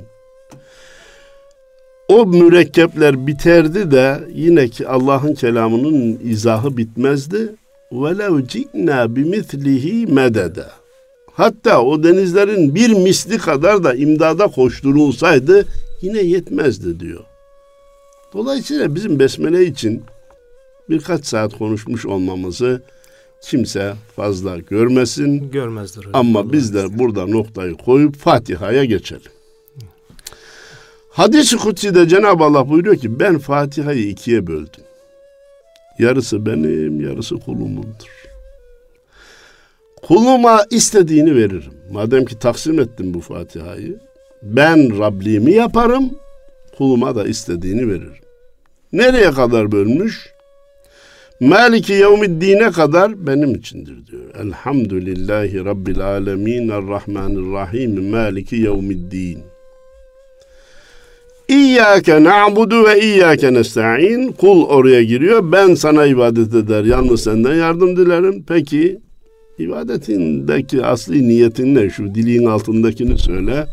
o 2.08 2.26
mürekkepler 2.26 3.28
biterdi 3.28 3.92
de 3.92 4.20
yine 4.34 4.68
ki 4.68 4.88
Allah'ın 4.88 5.34
kelamının 5.34 6.20
izahı 6.24 6.78
bitmezdi. 6.78 7.56
وَلَوْ 7.92 8.48
جِئْنَا 8.48 9.00
بِمِثْلِهِ 9.16 10.06
مَدَدًا 10.18 10.68
Hatta 11.37 11.83
o 11.83 12.03
denizlerin 12.03 12.75
bir 12.75 12.91
misli 12.91 13.39
kadar 13.39 13.85
da 13.85 13.95
imdada 13.95 14.47
koşturulsaydı 14.47 15.67
yine 16.03 16.23
yetmezdi 16.23 17.01
diyor. 17.01 17.25
Dolayısıyla 18.33 18.95
bizim 18.95 19.19
besmele 19.19 19.65
için 19.65 20.03
birkaç 20.91 21.27
saat 21.27 21.59
konuşmuş 21.59 22.07
olmamızı 22.07 22.83
kimse 23.43 23.95
fazla 24.17 24.59
görmesin. 24.59 25.51
Görmezler 25.51 26.05
hocam. 26.05 26.13
Ama 26.15 26.53
biz 26.53 26.75
de 26.75 26.99
burada 26.99 27.27
noktayı 27.27 27.75
koyup 27.75 28.17
Fatiha'ya 28.17 28.85
geçelim. 28.85 29.33
Hadis-i 31.11 31.57
Kutsi'de 31.57 32.09
Cenab-ı 32.09 32.45
Allah 32.45 32.69
buyuruyor 32.69 32.97
ki 32.97 33.21
ben 33.21 33.39
Fatiha'yı 33.39 34.09
ikiye 34.09 34.47
böldüm. 34.47 34.85
Yarısı 35.99 36.47
benim, 36.47 37.01
yarısı 37.01 37.37
kulumundur. 37.37 38.16
Kuluma 40.07 40.65
istediğini 40.71 41.37
veririm. 41.37 41.73
Madem 41.93 42.25
ki 42.25 42.39
taksim 42.39 42.81
ettim 42.81 43.15
bu 43.15 43.21
Fatiha'yı, 43.21 43.99
ben 44.43 44.99
Rabliğimi 44.99 45.53
yaparım, 45.53 46.11
kuluma 46.79 47.17
da 47.17 47.25
istediğini 47.25 47.89
veririm. 47.89 48.23
Nereye 48.93 49.31
kadar 49.31 49.73
bölmüş? 49.73 50.27
Maliki 51.41 51.93
yevmiddine 51.93 52.71
kadar 52.71 53.27
benim 53.27 53.55
içindir 53.55 54.07
diyor. 54.07 54.23
Elhamdülillahi 54.41 55.65
Rabbil 55.65 56.01
alemin 56.01 56.69
errahmanirrahim 56.69 58.11
maliki 58.11 58.57
yevmiddin. 58.57 59.39
İyyâke 61.49 62.25
na'budu 62.25 62.85
ve 62.85 63.01
iyyâke 63.01 63.55
nesta'in. 63.55 64.33
Kul 64.33 64.65
oraya 64.65 65.03
giriyor. 65.03 65.53
Ben 65.53 65.75
sana 65.75 66.07
ibadet 66.07 66.55
eder. 66.55 66.85
Yalnız 66.85 67.23
senden 67.23 67.55
yardım 67.55 67.97
dilerim. 67.97 68.45
Peki 68.49 69.06
ibadetindeki 69.59 70.85
asli 70.85 71.29
niyetin 71.29 71.75
ne? 71.75 71.91
Şu 71.91 72.15
dilin 72.15 72.47
altındakini 72.47 73.19
söyle. 73.19 73.67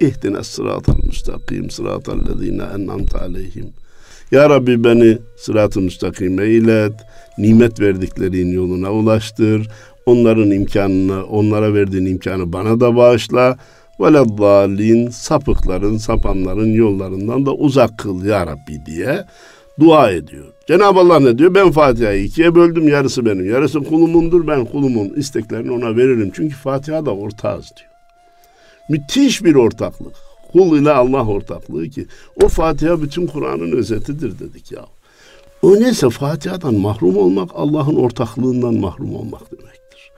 İhdine 0.00 0.42
sıratal 0.42 1.06
müstakim 1.06 1.70
sıratal 1.70 2.18
lezine 2.18 2.62
en'amte 2.62 3.18
aleyhim. 3.18 3.66
Ya 4.30 4.50
Rabbi 4.50 4.84
beni 4.84 5.18
sırat-ı 5.36 5.80
müstakime 5.80 6.46
ilet. 6.46 6.92
Nimet 7.38 7.80
verdiklerin 7.80 8.52
yoluna 8.52 8.92
ulaştır. 8.92 9.68
Onların 10.06 10.50
imkanını, 10.50 11.24
onlara 11.24 11.74
verdiğin 11.74 12.06
imkanı 12.06 12.52
bana 12.52 12.80
da 12.80 12.96
bağışla. 12.96 13.56
Veleddallin 14.00 15.10
sapıkların, 15.10 15.96
sapanların 15.96 16.72
yollarından 16.72 17.46
da 17.46 17.54
uzak 17.54 17.98
kıl 17.98 18.24
ya 18.24 18.46
Rabbi 18.46 18.86
diye 18.86 19.24
dua 19.80 20.10
ediyor. 20.10 20.44
Cenab-ı 20.68 21.00
Allah 21.00 21.20
ne 21.20 21.38
diyor? 21.38 21.54
Ben 21.54 21.70
Fatiha'yı 21.70 22.24
ikiye 22.24 22.54
böldüm. 22.54 22.88
Yarısı 22.88 23.26
benim, 23.26 23.50
yarısı 23.50 23.84
kulumundur. 23.84 24.46
Ben 24.46 24.64
kulumun 24.64 25.08
isteklerini 25.08 25.72
ona 25.72 25.96
veririm. 25.96 26.32
Çünkü 26.34 26.54
Fatiha 26.54 27.06
da 27.06 27.14
ortağız 27.14 27.72
diyor. 27.76 27.90
Müthiş 28.88 29.44
bir 29.44 29.54
ortaklık. 29.54 30.14
Kul 30.52 30.78
ile 30.78 30.90
Allah 30.90 31.26
ortaklığı 31.26 31.88
ki 31.88 32.06
o 32.42 32.48
Fatiha 32.48 33.02
bütün 33.02 33.26
Kur'an'ın 33.26 33.72
özetidir 33.72 34.38
dedik 34.38 34.72
ya. 34.72 34.84
Öyleyse 35.62 36.10
Fatiha'dan 36.10 36.74
mahrum 36.74 37.16
olmak 37.16 37.50
Allah'ın 37.54 37.96
ortaklığından 37.96 38.74
mahrum 38.74 39.14
olmak 39.16 39.52
demektir. 39.52 40.10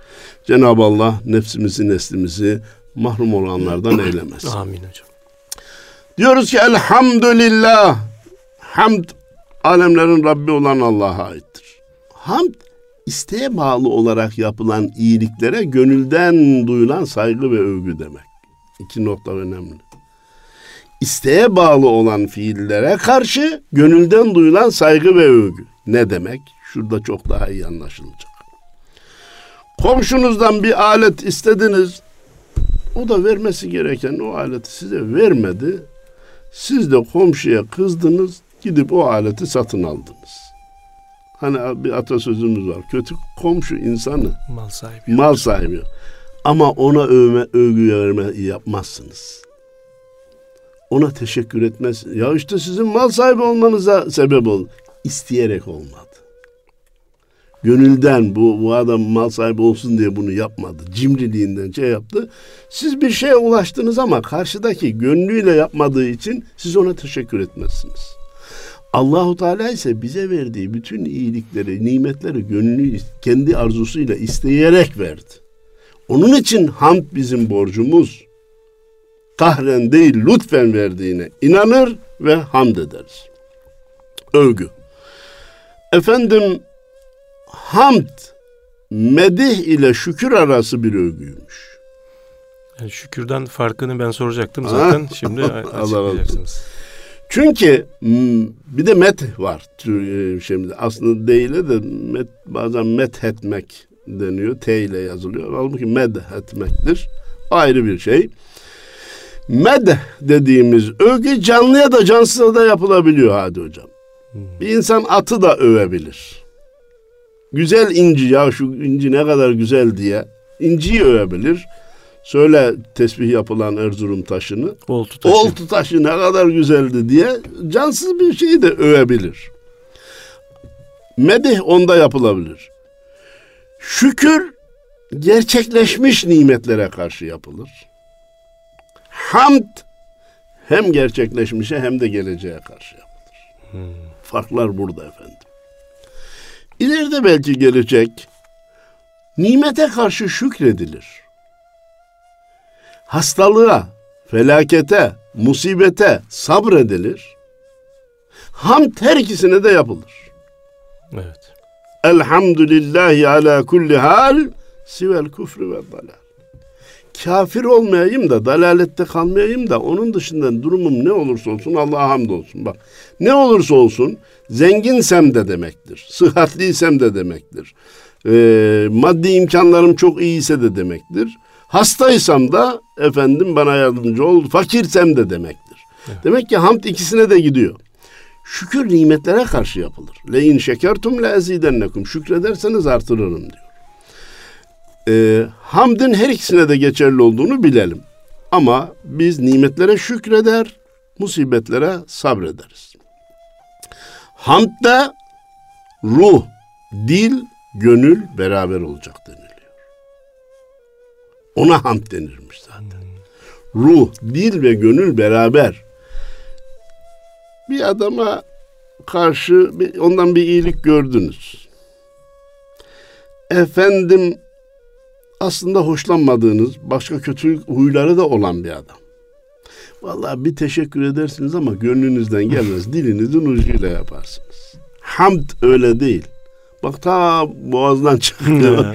Cenab-ı 0.46 0.82
Allah 0.82 1.14
nefsimizi, 1.24 1.88
neslimizi 1.88 2.60
mahrum 2.94 3.34
olanlardan 3.34 3.98
eylemesin. 3.98 4.48
Amin 4.48 4.76
hocam. 4.76 5.08
Diyoruz 6.18 6.50
ki 6.50 6.58
elhamdülillah. 6.58 7.98
Hamd 8.58 9.04
alemlerin 9.64 10.24
Rabbi 10.24 10.50
olan 10.50 10.81
Allah'a 10.81 11.24
aittir. 11.24 11.64
Hamd 12.12 12.55
isteğe 13.07 13.57
bağlı 13.57 13.88
olarak 13.88 14.38
yapılan 14.38 14.90
iyiliklere 14.96 15.64
gönülden 15.64 16.66
duyulan 16.66 17.05
saygı 17.05 17.50
ve 17.50 17.59
övgü 17.59 17.98
demek. 17.98 18.24
İki 18.81 19.05
nokta 19.05 19.33
önemli. 19.33 19.74
İsteğe 21.00 21.57
bağlı 21.57 21.88
olan 21.88 22.27
fiillere 22.27 22.96
karşı 22.96 23.62
gönülden 23.72 24.35
duyulan 24.35 24.70
saygı 24.70 25.14
ve 25.16 25.24
övgü. 25.24 25.64
Ne 25.87 26.11
demek? 26.11 26.40
Şurada 26.72 27.03
çok 27.03 27.29
daha 27.29 27.48
iyi 27.48 27.66
anlaşılacak. 27.66 28.35
Komşunuzdan 29.83 30.62
bir 30.62 30.85
alet 30.85 31.22
istediniz. 31.24 32.00
O 32.96 33.09
da 33.09 33.24
vermesi 33.24 33.70
gereken 33.70 34.18
o 34.18 34.35
aleti 34.35 34.77
size 34.77 35.14
vermedi. 35.14 35.83
Siz 36.53 36.92
de 36.92 37.05
komşuya 37.12 37.64
kızdınız, 37.66 38.40
gidip 38.64 38.92
o 38.92 39.05
aleti 39.05 39.46
satın 39.46 39.83
aldınız. 39.83 40.44
Hani 41.37 41.85
bir 41.85 41.92
atasözümüz 41.92 42.68
var. 42.68 42.83
Kötü 42.90 43.14
komşu 43.42 43.77
insanı 43.77 44.31
Mal 44.55 44.68
sahibi. 44.68 45.03
mal 45.14 45.35
sahibi. 45.35 45.81
Ama 46.44 46.70
ona 46.70 47.03
övme, 47.03 47.40
övgü 47.53 47.94
verme 47.96 48.40
yapmazsınız. 48.40 49.42
Ona 50.90 51.11
teşekkür 51.11 51.62
etmez. 51.62 52.05
Ya 52.14 52.33
işte 52.35 52.59
sizin 52.59 52.87
mal 52.87 53.09
sahibi 53.09 53.42
olmanıza 53.42 54.11
sebep 54.11 54.46
oldu. 54.46 54.68
İsteyerek 55.05 55.68
olmadı. 55.68 56.05
Gönülden 57.62 58.37
bu, 58.37 58.62
bu 58.62 58.74
adam 58.74 59.00
mal 59.00 59.29
sahibi 59.31 59.62
olsun 59.62 59.98
diye 59.98 60.16
bunu 60.16 60.33
yapmadı. 60.33 60.83
Cimriliğinden 60.94 61.70
şey 61.70 61.88
yaptı. 61.88 62.29
Siz 62.70 63.00
bir 63.00 63.11
şeye 63.11 63.37
ulaştınız 63.37 63.98
ama 63.98 64.22
karşıdaki 64.22 64.98
gönlüyle 64.98 65.50
yapmadığı 65.53 66.09
için 66.09 66.44
siz 66.57 66.77
ona 66.77 66.94
teşekkür 66.94 67.40
etmezsiniz. 67.40 68.00
Allahu 68.94 69.37
Teala 69.37 69.70
ise 69.70 70.02
bize 70.02 70.30
verdiği 70.30 70.74
bütün 70.74 71.04
iyilikleri, 71.04 71.85
nimetleri 71.85 72.46
gönlü 72.48 72.98
kendi 73.22 73.57
arzusuyla 73.57 74.14
isteyerek 74.14 74.98
verdi. 74.98 75.35
Onun 76.09 76.35
için 76.35 76.66
hamd 76.66 77.02
bizim 77.12 77.50
borcumuz. 77.50 78.24
Kahren 79.38 79.92
değil 79.92 80.14
lütfen 80.16 80.72
verdiğine 80.72 81.30
inanır 81.40 81.96
ve 82.20 82.35
hamd 82.35 82.76
ederiz. 82.76 83.28
Övgü. 84.35 84.68
Efendim 85.92 86.61
hamd 87.46 88.09
medih 88.90 89.59
ile 89.59 89.94
şükür 89.94 90.33
arası 90.33 90.83
bir 90.83 90.94
övgüymüş. 90.94 91.78
Yani 92.80 92.90
şükürden 92.90 93.46
farkını 93.46 93.98
ben 93.98 94.11
soracaktım 94.11 94.68
zaten. 94.68 95.09
Şimdi 95.14 95.42
Allah 95.44 95.62
razı 95.62 95.98
olsun. 95.98 96.07
açıklayacaksınız. 96.09 96.64
Çünkü 97.28 97.87
hmm, 97.98 98.46
bir 98.66 98.87
de 98.87 98.94
met 98.94 99.38
var. 99.38 99.62
E, 99.87 100.40
Şimdi 100.40 100.74
aslında 100.74 101.26
değil 101.26 101.50
de 101.50 101.80
met, 102.12 102.28
bazen 102.46 102.87
met 102.87 103.24
etmek 103.24 103.87
deniyor. 104.06 104.54
T 104.60 104.82
ile 104.82 104.98
yazılıyor. 104.98 105.54
Halbuki 105.54 105.87
med 105.87 106.16
etmektir. 106.38 107.08
Ayrı 107.50 107.84
bir 107.87 107.98
şey. 107.98 108.28
Med 109.48 109.88
dediğimiz 110.20 110.90
övgü 111.00 111.40
canlıya 111.40 111.92
da 111.92 112.04
cansıza 112.04 112.54
da 112.54 112.66
yapılabiliyor 112.66 113.30
hadi 113.30 113.60
hocam. 113.60 113.87
Bir 114.60 114.68
insan 114.68 115.04
atı 115.08 115.42
da 115.42 115.56
övebilir. 115.56 116.44
Güzel 117.52 117.96
inci 117.96 118.24
ya 118.24 118.50
şu 118.50 118.64
inci 118.64 119.12
ne 119.12 119.24
kadar 119.24 119.50
güzel 119.50 119.96
diye 119.96 120.24
inciyi 120.60 121.02
övebilir. 121.04 121.64
Söyle 122.24 122.72
tesbih 122.94 123.30
yapılan 123.30 123.76
Erzurum 123.76 124.22
taşını. 124.22 124.74
Oltu 124.88 125.20
taşı. 125.20 125.37
Oltu 125.37 125.68
taşı 125.68 126.02
ne 126.02 126.10
kadar 126.10 126.46
güzeldi 126.46 127.08
diye 127.08 127.37
cansız 127.68 128.20
bir 128.20 128.37
şeyi 128.37 128.62
de 128.62 128.70
övebilir. 128.70 129.50
Medih 131.16 131.68
onda 131.68 131.96
yapılabilir. 131.96 132.70
Şükür 133.78 134.54
gerçekleşmiş 135.18 136.24
nimetlere 136.24 136.90
karşı 136.90 137.24
yapılır. 137.24 137.70
Hamd 139.08 139.68
hem 140.68 140.92
gerçekleşmişe 140.92 141.80
hem 141.80 142.00
de 142.00 142.08
geleceğe 142.08 142.60
karşı 142.60 142.96
yapılır. 142.96 143.94
Farklar 144.22 144.78
burada 144.78 145.06
efendim. 145.06 145.37
İleride 146.78 147.24
belki 147.24 147.52
gelecek 147.58 148.28
nimete 149.38 149.87
karşı 149.87 150.28
şükredilir. 150.28 151.23
Hastalığa, 153.06 153.88
felakete, 154.26 155.12
musibete 155.34 156.22
sabredilir. 156.28 157.36
Hamd 158.52 158.92
her 159.00 159.16
ikisine 159.16 159.64
de 159.64 159.70
yapılır. 159.70 160.12
Evet. 161.12 161.52
Elhamdülillahi 162.04 163.28
ala 163.28 163.66
kulli 163.66 163.96
hal 163.98 164.48
sivel 164.86 165.24
küfrü 165.24 165.70
ve 165.70 165.76
dalal. 165.92 166.24
Kafir 167.24 167.64
olmayayım 167.64 168.30
da 168.30 168.44
dalalette 168.44 169.04
kalmayayım 169.04 169.70
da 169.70 169.80
onun 169.80 170.14
dışında 170.14 170.62
durumum 170.62 171.04
ne 171.04 171.12
olursa 171.12 171.50
olsun 171.50 171.74
Allah'a 171.74 172.08
hamdolsun. 172.08 172.64
Bak 172.64 172.76
ne 173.20 173.34
olursa 173.34 173.74
olsun 173.74 174.18
zenginsem 174.50 175.34
de 175.34 175.48
demektir. 175.48 176.06
Sıhhatliysem 176.10 177.00
de 177.00 177.14
demektir. 177.14 177.74
Ee, 178.26 178.88
maddi 178.90 179.28
imkanlarım 179.28 179.94
çok 179.94 180.22
iyiyse 180.22 180.62
de 180.62 180.76
demektir. 180.76 181.28
Hastaysam 181.74 182.52
da 182.52 182.80
efendim 182.98 183.56
bana 183.56 183.76
yardımcı 183.76 184.24
ol. 184.24 184.48
Fakirsem 184.48 185.16
de 185.16 185.30
demektir. 185.30 185.78
Demek 186.24 186.48
ki 186.48 186.56
hamd 186.56 186.84
ikisine 186.84 187.30
de 187.30 187.40
gidiyor. 187.40 187.80
Şükür 188.44 188.88
nimetlere 188.88 189.44
karşı 189.44 189.80
yapılır. 189.80 190.16
Le 190.32 190.42
in 190.42 190.58
şekertum 190.58 191.22
le 191.22 191.28
ezidennekum. 191.28 192.06
Şükrederseniz 192.06 192.87
artırırım 192.87 193.50
diyor. 193.50 193.64
Ee, 195.08 195.46
hamdın 195.60 196.14
her 196.14 196.28
ikisine 196.28 196.68
de 196.68 196.76
geçerli 196.76 197.22
olduğunu 197.22 197.62
bilelim. 197.62 198.02
Ama 198.52 198.92
biz 199.04 199.38
nimetlere 199.38 199.96
şükreder, 199.96 200.76
musibetlere 201.18 201.96
sabrederiz. 202.06 202.92
Hamdda 204.34 205.14
ruh, 206.04 206.42
dil, 207.08 207.32
gönül 207.74 208.22
beraber 208.38 208.80
olacak 208.80 209.16
deniliyor. 209.26 209.53
Ona 211.54 211.84
hamd 211.84 212.10
denirmiş 212.10 212.62
zaten. 212.62 213.04
Ruh, 213.74 214.12
dil 214.34 214.62
ve 214.62 214.74
gönül 214.74 215.18
beraber 215.18 215.84
bir 217.70 217.88
adama 217.90 218.42
karşı 219.06 219.70
ondan 220.00 220.34
bir 220.34 220.42
iyilik 220.42 220.84
gördünüz. 220.84 221.68
Efendim 223.50 224.38
aslında 225.40 225.80
hoşlanmadığınız 225.80 226.74
başka 226.82 227.20
kötü 227.20 227.60
huyları 227.66 228.16
da 228.16 228.28
olan 228.28 228.64
bir 228.64 228.70
adam. 228.70 228.96
Vallahi 230.02 230.44
bir 230.44 230.56
teşekkür 230.56 231.02
edersiniz 231.02 231.54
ama 231.54 231.74
gönlünüzden 231.74 232.44
gelmez. 232.44 232.92
Dilinizin 232.92 233.46
ucuyla 233.46 233.88
yaparsınız. 233.88 234.74
Hamd 235.00 235.50
öyle 235.62 236.00
değil. 236.00 236.24
Bak 236.84 237.02
ta 237.02 237.46
boğazdan 237.72 238.16
çıkıyor. 238.16 238.84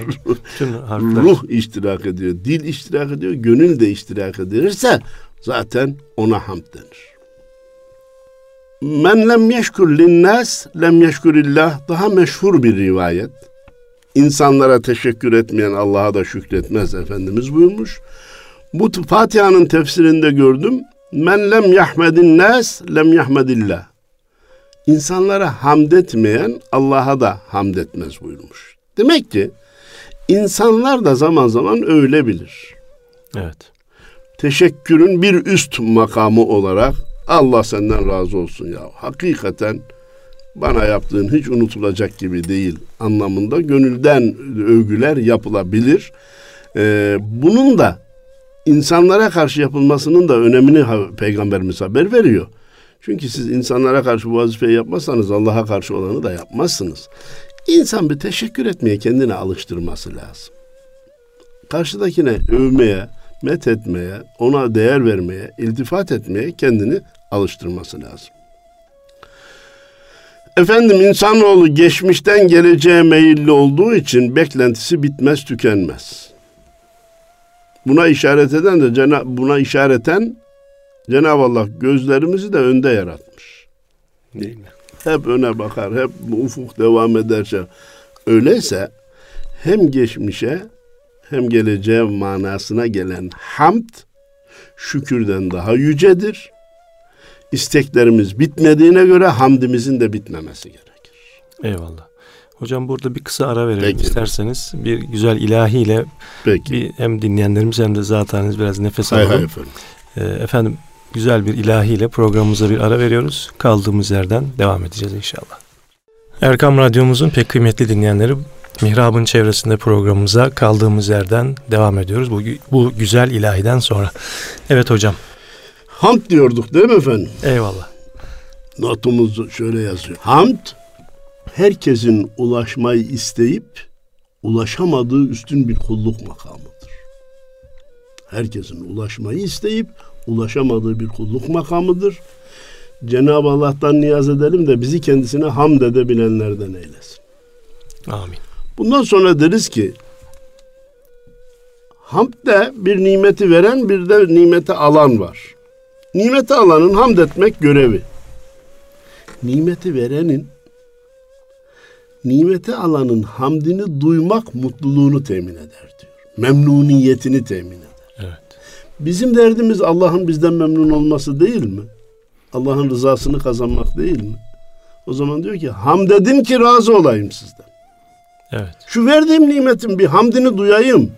Ruh 1.00 1.42
iştirak 1.48 2.06
ediyor, 2.06 2.34
dil 2.44 2.64
iştirak 2.64 3.12
ediyor, 3.12 3.32
gönül 3.32 3.80
de 3.80 3.90
iştirak 3.90 4.38
ederse 4.38 5.00
zaten 5.40 5.96
ona 6.16 6.48
hamd 6.48 6.62
denir. 6.74 7.10
Men 9.02 9.28
lem 9.28 9.50
yeşkur 9.50 9.98
linnas 9.98 10.66
lem 10.80 11.02
yeşkurillah 11.02 11.88
daha 11.88 12.08
meşhur 12.08 12.62
bir 12.62 12.76
rivayet. 12.76 13.30
İnsanlara 14.14 14.82
teşekkür 14.82 15.32
etmeyen 15.32 15.72
Allah'a 15.72 16.14
da 16.14 16.24
şükretmez 16.24 16.94
Efendimiz 16.94 17.54
buyurmuş. 17.54 18.00
Bu 18.72 18.90
Fatiha'nın 19.08 19.66
tefsirinde 19.66 20.30
gördüm. 20.30 20.80
Men 21.12 21.50
lem 21.50 21.72
yahmedin 21.72 22.38
nas 22.38 22.82
lem 22.94 23.12
yahmedillah. 23.12 23.89
İnsanlara 24.86 25.64
hamd 25.64 25.92
etmeyen 25.92 26.60
Allah'a 26.72 27.20
da 27.20 27.38
hamd 27.48 27.74
etmez 27.74 28.20
buyurmuş. 28.22 28.76
Demek 28.98 29.30
ki 29.30 29.50
insanlar 30.28 31.04
da 31.04 31.14
zaman 31.14 31.48
zaman 31.48 31.90
öyle 31.90 32.26
bilir. 32.26 32.74
Evet. 33.36 33.56
Teşekkürün 34.38 35.22
bir 35.22 35.46
üst 35.46 35.80
makamı 35.80 36.40
olarak 36.40 36.94
Allah 37.26 37.62
senden 37.62 38.08
razı 38.08 38.38
olsun 38.38 38.72
ya. 38.72 38.80
Hakikaten 38.94 39.80
bana 40.54 40.84
yaptığın 40.84 41.32
hiç 41.32 41.48
unutulacak 41.48 42.18
gibi 42.18 42.48
değil 42.48 42.78
anlamında 43.00 43.60
gönülden 43.60 44.36
övgüler 44.66 45.16
yapılabilir. 45.16 46.12
Ee, 46.76 47.16
bunun 47.20 47.78
da 47.78 47.98
insanlara 48.66 49.30
karşı 49.30 49.60
yapılmasının 49.60 50.28
da 50.28 50.36
önemini 50.36 50.84
Peygamberimiz 51.16 51.80
haber 51.80 52.12
veriyor. 52.12 52.46
Çünkü 53.00 53.28
siz 53.28 53.50
insanlara 53.50 54.02
karşı 54.02 54.30
bu 54.30 54.36
vazifeyi 54.36 54.72
yapmazsanız 54.72 55.30
Allah'a 55.30 55.64
karşı 55.64 55.96
olanı 55.96 56.22
da 56.22 56.32
yapmazsınız. 56.32 57.08
İnsan 57.66 58.10
bir 58.10 58.18
teşekkür 58.18 58.66
etmeye 58.66 58.98
kendini 58.98 59.34
alıştırması 59.34 60.10
lazım. 60.10 60.54
Karşıdakine 61.70 62.38
övmeye, 62.48 63.08
met 63.42 63.68
etmeye, 63.68 64.14
ona 64.38 64.74
değer 64.74 65.04
vermeye, 65.04 65.50
iltifat 65.58 66.12
etmeye 66.12 66.52
kendini 66.52 67.00
alıştırması 67.30 68.00
lazım. 68.00 68.28
Efendim 70.56 71.00
insanoğlu 71.00 71.74
geçmişten 71.74 72.48
geleceğe 72.48 73.02
meyilli 73.02 73.50
olduğu 73.50 73.94
için 73.94 74.36
beklentisi 74.36 75.02
bitmez 75.02 75.44
tükenmez. 75.44 76.30
Buna 77.86 78.06
işaret 78.06 78.54
eden 78.54 78.80
de 78.80 79.22
buna 79.24 79.58
işareten 79.58 80.36
Cenab-ı 81.10 81.42
Allah 81.42 81.66
gözlerimizi 81.80 82.52
de 82.52 82.58
önde 82.58 82.88
yaratmış. 82.88 83.66
Değil 84.34 84.56
mi? 84.56 84.66
Hep 85.04 85.26
öne 85.26 85.58
bakar, 85.58 85.94
hep 85.94 86.10
ufuk 86.44 86.78
devam 86.78 87.16
ederse. 87.16 87.66
Öyleyse 88.26 88.90
hem 89.62 89.90
geçmişe 89.90 90.62
hem 91.30 91.48
geleceğe 91.48 92.02
manasına 92.02 92.86
gelen 92.86 93.30
hamd 93.38 93.88
şükürden 94.76 95.50
daha 95.50 95.72
yücedir. 95.72 96.50
İsteklerimiz 97.52 98.38
bitmediğine 98.38 99.04
göre 99.06 99.26
hamdimizin 99.26 100.00
de 100.00 100.12
bitmemesi 100.12 100.68
gerekir. 100.68 101.42
Eyvallah. 101.62 102.06
Hocam 102.56 102.88
burada 102.88 103.14
bir 103.14 103.24
kısa 103.24 103.46
ara 103.46 103.68
verelim 103.68 103.82
Peki. 103.82 104.02
isterseniz. 104.02 104.72
Bir 104.74 104.98
güzel 104.98 105.36
ilahiyle 105.40 106.04
Peki. 106.44 106.72
bir 106.72 106.90
hem 106.96 107.22
dinleyenlerimiz 107.22 107.78
hem 107.78 107.94
de 107.94 108.02
zaten 108.02 108.52
biraz 108.58 108.78
nefes 108.78 109.12
hay 109.12 109.22
alalım. 109.22 109.36
hay 109.36 109.44
efendim. 109.44 109.72
Ee, 110.16 110.24
efendim 110.42 110.76
güzel 111.12 111.46
bir 111.46 111.54
ilahiyle 111.54 112.08
programımıza 112.08 112.70
bir 112.70 112.78
ara 112.80 112.98
veriyoruz. 112.98 113.50
Kaldığımız 113.58 114.10
yerden 114.10 114.44
devam 114.58 114.84
edeceğiz 114.84 115.14
inşallah. 115.14 115.58
Erkam 116.40 116.78
Radyomuzun 116.78 117.30
pek 117.30 117.48
kıymetli 117.48 117.88
dinleyenleri 117.88 118.34
Mihrab'ın 118.82 119.24
çevresinde 119.24 119.76
programımıza 119.76 120.50
kaldığımız 120.50 121.08
yerden 121.08 121.56
devam 121.70 121.98
ediyoruz. 121.98 122.30
Bu, 122.30 122.40
bu 122.72 122.92
güzel 122.98 123.30
ilahiden 123.30 123.78
sonra. 123.78 124.10
Evet 124.70 124.90
hocam. 124.90 125.14
Hamd 125.86 126.20
diyorduk 126.30 126.74
değil 126.74 126.84
mi 126.84 126.94
efendim? 126.94 127.30
Eyvallah. 127.42 127.88
Notumuz 128.78 129.50
şöyle 129.52 129.80
yazıyor. 129.80 130.18
Hamd 130.20 130.58
herkesin 131.54 132.32
ulaşmayı 132.36 133.02
isteyip 133.02 133.88
ulaşamadığı 134.42 135.28
üstün 135.28 135.68
bir 135.68 135.74
kulluk 135.74 136.26
makamıdır. 136.26 136.70
Herkesin 138.30 138.96
ulaşmayı 138.96 139.38
isteyip 139.38 139.88
ulaşamadığı 140.30 141.00
bir 141.00 141.08
kulluk 141.08 141.48
makamıdır. 141.48 142.18
Cenab-ı 143.04 143.48
Allah'tan 143.48 144.00
niyaz 144.00 144.28
edelim 144.28 144.66
de 144.66 144.80
bizi 144.80 145.00
kendisine 145.00 145.44
hamd 145.44 145.80
edebilenlerden 145.80 146.74
eylesin. 146.74 147.18
Amin. 148.06 148.38
Bundan 148.78 149.02
sonra 149.02 149.40
deriz 149.40 149.68
ki 149.68 149.94
hamdde 151.98 152.72
bir 152.74 153.04
nimeti 153.04 153.50
veren 153.50 153.88
bir 153.88 154.08
de 154.08 154.34
nimeti 154.34 154.72
alan 154.72 155.20
var. 155.20 155.54
Nimeti 156.14 156.54
alanın 156.54 156.94
hamd 156.94 157.18
etmek 157.18 157.60
görevi. 157.60 158.02
Nimeti 159.42 159.94
verenin 159.94 160.46
nimeti 162.24 162.74
alanın 162.74 163.22
hamdini 163.22 164.00
duymak 164.00 164.54
mutluluğunu 164.54 165.24
temin 165.24 165.54
eder 165.54 165.94
diyor. 166.00 166.12
Memnuniyetini 166.36 167.44
temin 167.44 167.78
eder. 167.78 167.89
Bizim 169.00 169.36
derdimiz 169.36 169.80
Allah'ın 169.80 170.28
bizden 170.28 170.52
memnun 170.52 170.90
olması 170.90 171.40
değil 171.40 171.64
mi? 171.64 171.82
Allah'ın 172.52 172.90
rızasını 172.90 173.38
kazanmak 173.38 173.96
değil 173.96 174.22
mi? 174.22 174.36
O 175.06 175.12
zaman 175.12 175.42
diyor 175.42 175.56
ki 175.56 175.70
hamd 175.70 176.10
edin 176.10 176.42
ki 176.42 176.60
razı 176.60 176.96
olayım 176.96 177.32
sizden. 177.32 177.66
Evet. 178.52 178.76
Şu 178.86 179.06
verdiğim 179.06 179.48
nimetin 179.48 179.98
bir 179.98 180.06
hamdini 180.06 180.58
duyayım 180.58 181.10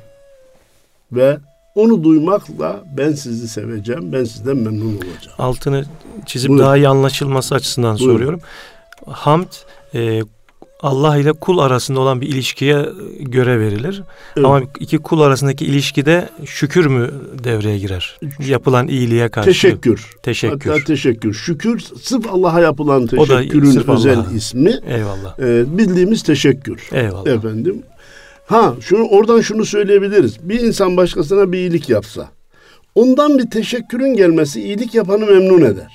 ve 1.13 1.39
Onu 1.75 2.05
duymakla 2.05 2.81
ben 2.97 3.13
sizi 3.13 3.49
seveceğim, 3.49 4.13
ben 4.13 4.25
sizden 4.25 4.57
memnun 4.57 4.95
olacağım. 4.97 5.37
Altını 5.39 5.85
çizip 6.27 6.49
Buyurun. 6.51 6.65
daha 6.67 6.77
iyi 6.77 6.89
anlaşılması 6.89 7.55
açısından 7.55 7.99
Buyurun. 7.99 8.15
soruyorum. 8.15 8.41
Hamd 9.07 9.47
e, 9.95 10.23
Allah 10.83 11.17
ile 11.17 11.33
kul 11.33 11.59
arasında 11.59 12.01
olan 12.01 12.21
bir 12.21 12.27
ilişkiye 12.27 12.87
göre 13.21 13.61
verilir. 13.61 14.03
Evet. 14.37 14.47
Ama 14.47 14.63
iki 14.81 14.99
kul 14.99 15.21
arasındaki 15.21 15.65
ilişkide 15.67 16.29
şükür 16.45 16.87
mü 16.87 17.11
devreye 17.45 17.79
girer? 17.79 18.19
Yapılan 18.47 18.89
iyiliğe 18.89 19.29
karşı. 19.29 19.47
Teşekkür. 19.47 20.11
Teşekkür. 20.23 20.71
Hatta 20.71 20.85
teşekkür. 20.85 21.35
Şükür 21.35 21.81
sırf 22.03 22.27
Allah'a 22.31 22.61
yapılan 22.61 23.09
O 23.17 23.29
da 23.29 23.39
teşekkürün 23.39 23.89
özel 23.89 24.19
Allah'a. 24.19 24.33
ismi. 24.33 24.75
Eyvallah. 24.87 25.39
Ee, 25.39 25.79
bildiğimiz 25.79 26.23
teşekkür. 26.23 26.89
Eyvallah. 26.93 27.27
Efendim. 27.27 27.83
Ha, 28.47 28.75
şunu 28.81 29.09
oradan 29.09 29.41
şunu 29.41 29.65
söyleyebiliriz. 29.65 30.49
Bir 30.49 30.61
insan 30.61 30.97
başkasına 30.97 31.53
bir 31.53 31.59
iyilik 31.59 31.89
yapsa, 31.89 32.29
ondan 32.95 33.39
bir 33.39 33.51
teşekkürün 33.51 34.15
gelmesi 34.17 34.63
iyilik 34.63 34.95
yapanı 34.95 35.27
memnun 35.27 35.61
eder. 35.63 35.93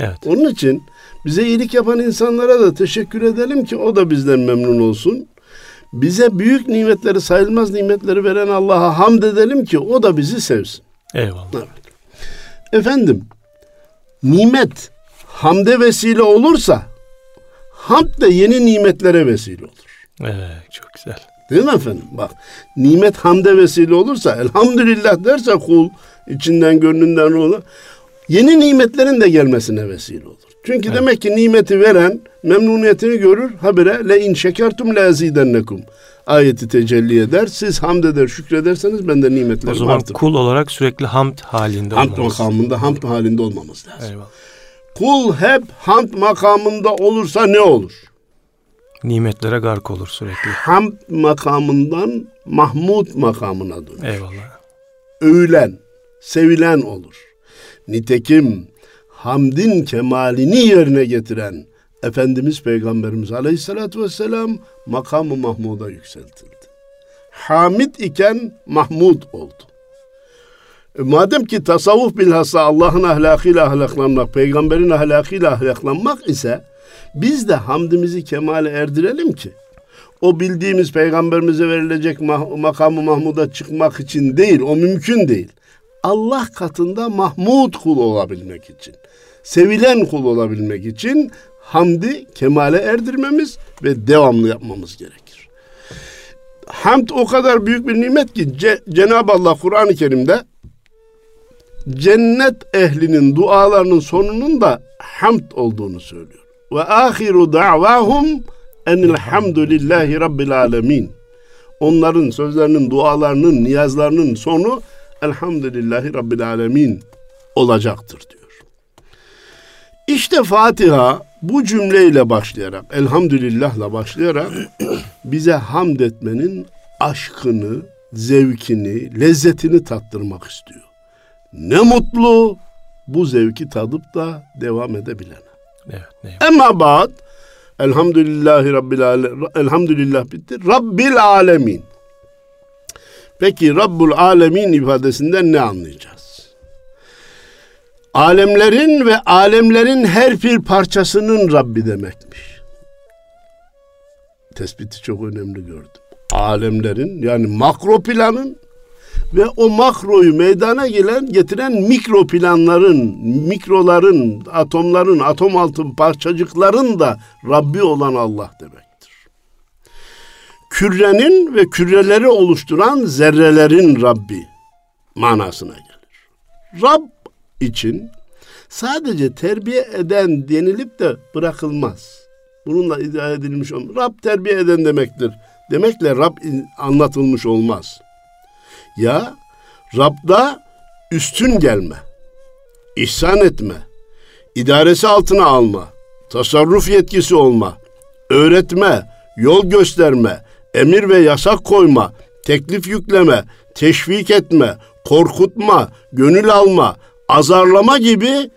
Evet. 0.00 0.18
Onun 0.26 0.50
için 0.50 0.82
bize 1.26 1.46
iyilik 1.46 1.74
yapan 1.74 1.98
insanlara 1.98 2.60
da 2.60 2.74
teşekkür 2.74 3.22
edelim 3.22 3.64
ki 3.64 3.76
o 3.76 3.96
da 3.96 4.10
bizden 4.10 4.40
memnun 4.40 4.80
olsun. 4.80 5.28
Bize 5.92 6.38
büyük 6.38 6.68
nimetleri, 6.68 7.20
sayılmaz 7.20 7.70
nimetleri 7.70 8.24
veren 8.24 8.48
Allah'a 8.48 8.98
hamd 8.98 9.22
edelim 9.22 9.64
ki 9.64 9.78
o 9.78 10.02
da 10.02 10.16
bizi 10.16 10.40
sevsin. 10.40 10.84
Eyvallah. 11.14 11.46
Evet. 11.54 11.68
Efendim, 12.72 13.24
nimet 14.22 14.90
hamde 15.26 15.80
vesile 15.80 16.22
olursa, 16.22 16.82
hamd 17.72 18.20
de 18.20 18.28
yeni 18.28 18.66
nimetlere 18.66 19.26
vesile 19.26 19.64
olur. 19.64 20.06
Evet, 20.20 20.72
çok 20.72 20.86
güzel. 20.94 21.18
Değil 21.50 21.64
mi 21.64 21.70
efendim? 21.70 22.04
Bak, 22.12 22.30
nimet 22.76 23.16
hamde 23.16 23.56
vesile 23.56 23.94
olursa, 23.94 24.36
elhamdülillah 24.36 25.24
derse 25.24 25.52
kul, 25.52 25.88
içinden 26.28 26.80
gönlünden 26.80 27.32
olur, 27.32 27.62
yeni 28.28 28.60
nimetlerin 28.60 29.20
de 29.20 29.28
gelmesine 29.28 29.88
vesile 29.88 30.26
olur. 30.26 30.45
Çünkü 30.66 30.88
Evet. 30.88 30.98
demek 30.98 31.20
ki 31.22 31.36
nimeti 31.36 31.80
veren 31.80 32.20
memnuniyetini 32.42 33.18
görür, 33.18 33.54
habire 33.54 34.08
le 34.08 34.20
in 34.20 34.34
şekertum 34.34 34.96
le 34.96 35.00
azidennekum 35.04 35.80
ayeti 36.26 36.68
tecelli 36.68 37.20
eder. 37.20 37.46
Siz 37.46 37.82
hamd 37.82 38.04
eder, 38.04 38.28
şükrederseniz 38.28 39.08
ben 39.08 39.22
de 39.22 39.26
O 39.26 39.30
nimetlerimi 39.30 39.78
zaman 39.78 39.94
artırırım. 39.94 40.14
kul 40.18 40.34
olarak 40.34 40.70
sürekli 40.70 41.06
hamd 41.06 41.38
halinde 41.40 41.94
Hamd 41.94 42.12
olmamız. 42.12 42.38
makamında, 42.40 42.82
hamd 42.82 43.04
halinde 43.04 43.42
olmamız 43.42 43.86
lazım. 43.88 44.10
Eyvallah. 44.10 44.26
Kul 44.94 45.32
hep 45.34 45.62
hamd 45.78 46.14
makamında 46.14 46.94
olursa 46.94 47.46
ne 47.46 47.60
olur? 47.60 47.92
Nimetlere 49.04 49.58
gark 49.58 49.90
olur 49.90 50.08
sürekli. 50.08 50.50
Hamd 50.50 50.92
makamından 51.08 52.26
Mahmud 52.44 53.06
makamına 53.14 53.86
dönür. 53.86 54.04
Eyvallah. 54.14 54.56
Övülen, 55.20 55.78
sevilen 56.20 56.80
olur. 56.80 57.14
Nitekim 57.88 58.68
hamdin 59.26 59.84
kemalini 59.84 60.58
yerine 60.58 61.04
getiren 61.04 61.66
Efendimiz 62.02 62.62
Peygamberimiz 62.62 63.32
Aleyhisselatü 63.32 64.02
Vesselam 64.02 64.58
makamı 64.86 65.36
Mahmud'a 65.36 65.88
yükseltildi. 65.88 66.66
Hamid 67.30 67.94
iken 67.98 68.52
Mahmud 68.66 69.22
oldu. 69.32 69.62
E, 70.98 71.02
madem 71.02 71.44
ki 71.44 71.64
tasavvuf 71.64 72.16
bilhassa 72.16 72.60
Allah'ın 72.60 73.02
ahlakıyla 73.02 73.66
ahlaklanmak, 73.66 74.34
peygamberin 74.34 74.90
ahlakıyla 74.90 75.52
ahlaklanmak 75.52 76.28
ise 76.28 76.64
biz 77.14 77.48
de 77.48 77.54
hamdimizi 77.54 78.24
kemale 78.24 78.70
erdirelim 78.70 79.32
ki 79.32 79.50
o 80.20 80.40
bildiğimiz 80.40 80.92
peygamberimize 80.92 81.68
verilecek 81.68 82.20
makamı 82.56 83.02
Mahmud'a 83.02 83.52
çıkmak 83.52 84.00
için 84.00 84.36
değil, 84.36 84.60
o 84.60 84.76
mümkün 84.76 85.28
değil. 85.28 85.48
Allah 86.06 86.46
katında 86.54 87.08
Mahmud 87.08 87.74
kul 87.74 87.98
olabilmek 87.98 88.70
için, 88.70 88.94
sevilen 89.42 90.04
kul 90.04 90.24
olabilmek 90.24 90.86
için 90.86 91.30
hamdi 91.60 92.24
kemale 92.34 92.76
erdirmemiz 92.76 93.58
ve 93.82 94.06
devamlı 94.06 94.48
yapmamız 94.48 94.96
gerekir. 94.96 95.48
Hamd 96.66 97.08
o 97.08 97.26
kadar 97.26 97.66
büyük 97.66 97.88
bir 97.88 97.94
nimet 97.94 98.34
ki 98.34 98.42
Ce- 98.42 98.94
Cenab-ı 98.94 99.32
Allah 99.32 99.54
Kur'an-ı 99.54 99.94
Kerim'de 99.94 100.44
cennet 101.90 102.74
ehlinin 102.74 103.36
dualarının 103.36 104.00
sonunun 104.00 104.60
da 104.60 104.82
hamd 104.98 105.50
olduğunu 105.54 106.00
söylüyor. 106.00 106.44
Ve 106.72 106.84
ahiru 106.84 107.52
da'vahum 107.52 108.26
enilhamdülillahi 108.86 110.20
rabbil 110.20 110.60
alemin. 110.60 111.10
Onların 111.80 112.30
sözlerinin, 112.30 112.90
dualarının, 112.90 113.64
niyazlarının 113.64 114.34
sonu 114.34 114.82
elhamdülillahi 115.22 116.14
rabbil 116.14 116.48
alemin 116.48 117.02
olacaktır 117.54 118.20
diyor. 118.30 118.60
İşte 120.06 120.42
Fatiha 120.42 121.22
bu 121.42 121.64
cümleyle 121.64 122.30
başlayarak, 122.30 122.84
elhamdülillahla 122.92 123.92
başlayarak 123.92 124.50
bize 125.24 125.52
hamd 125.52 126.00
etmenin 126.00 126.66
aşkını, 127.00 127.82
zevkini, 128.12 129.20
lezzetini 129.20 129.84
tattırmak 129.84 130.44
istiyor. 130.44 130.82
Ne 131.52 131.80
mutlu 131.80 132.58
bu 133.08 133.26
zevki 133.26 133.68
tadıp 133.68 134.14
da 134.14 134.42
devam 134.60 134.96
edebilene. 134.96 135.36
Evet. 135.90 136.42
Ama 136.48 136.80
ba'd 136.80 137.10
elhamdülillahi 137.80 138.72
rabbil 138.72 139.02
alemin 139.02 139.48
elhamdülillah 139.56 140.24
bitti. 140.32 140.66
Rabbil 140.66 141.24
alemin. 141.24 141.84
Peki 143.38 143.76
Rabbul 143.76 144.12
alemin 144.12 144.72
ifadesinden 144.72 145.52
ne 145.52 145.60
anlayacağız? 145.60 146.54
Alemlerin 148.14 149.06
ve 149.06 149.18
alemlerin 149.18 150.04
her 150.04 150.42
bir 150.42 150.58
parçasının 150.58 151.52
Rabbi 151.52 151.86
demekmiş. 151.86 152.60
Tespiti 154.54 155.02
çok 155.02 155.24
önemli 155.24 155.66
gördüm. 155.66 156.02
Alemlerin 156.32 157.22
yani 157.22 157.46
makro 157.46 158.02
planın 158.02 158.56
ve 159.34 159.46
o 159.56 159.68
makroyu 159.70 160.34
meydana 160.34 160.86
gelen 160.86 161.32
getiren 161.32 161.72
mikro 161.72 162.26
planların, 162.26 163.18
mikroların, 163.48 164.42
atomların, 164.52 165.18
atom 165.18 165.56
altın 165.56 165.90
parçacıkların 165.94 166.98
da 166.98 167.18
Rabbi 167.48 167.82
olan 167.82 168.14
Allah 168.14 168.50
demektir. 168.60 168.85
Kürenin 170.76 171.54
ve 171.54 171.64
küreleri 171.70 172.28
oluşturan 172.28 173.04
zerrelerin 173.04 174.02
Rabbi 174.02 174.46
manasına 175.14 175.72
gelir. 175.72 176.28
Rab 176.82 177.02
için 177.60 178.10
sadece 178.68 179.34
terbiye 179.34 179.88
eden 179.92 180.48
denilip 180.48 180.98
de 180.98 181.16
bırakılmaz. 181.34 182.26
Bununla 182.66 182.98
iddia 182.98 183.30
edilmiş 183.30 183.72
olmaz. 183.72 183.96
Rab 183.96 184.12
terbiye 184.22 184.58
eden 184.58 184.84
demektir. 184.84 185.32
Demekle 185.70 186.16
Rab 186.16 186.36
anlatılmış 186.78 187.46
olmaz. 187.46 188.00
Ya 188.96 189.34
Rab'da 189.96 190.62
üstün 191.12 191.58
gelme, 191.58 191.96
ihsan 192.96 193.38
etme, 193.38 193.74
idaresi 194.54 195.08
altına 195.08 195.44
alma, 195.44 195.88
tasarruf 196.30 196.88
yetkisi 196.88 197.34
olma, 197.34 197.78
öğretme, 198.30 199.06
yol 199.36 199.66
gösterme, 199.66 200.45
emir 200.76 201.08
ve 201.08 201.18
yasak 201.18 201.64
koyma, 201.64 202.12
teklif 202.42 202.86
yükleme, 202.86 203.44
teşvik 203.74 204.30
etme, 204.30 204.78
korkutma, 205.04 205.92
gönül 206.12 206.50
alma, 206.50 206.96
azarlama 207.28 207.98
gibi 207.98 208.50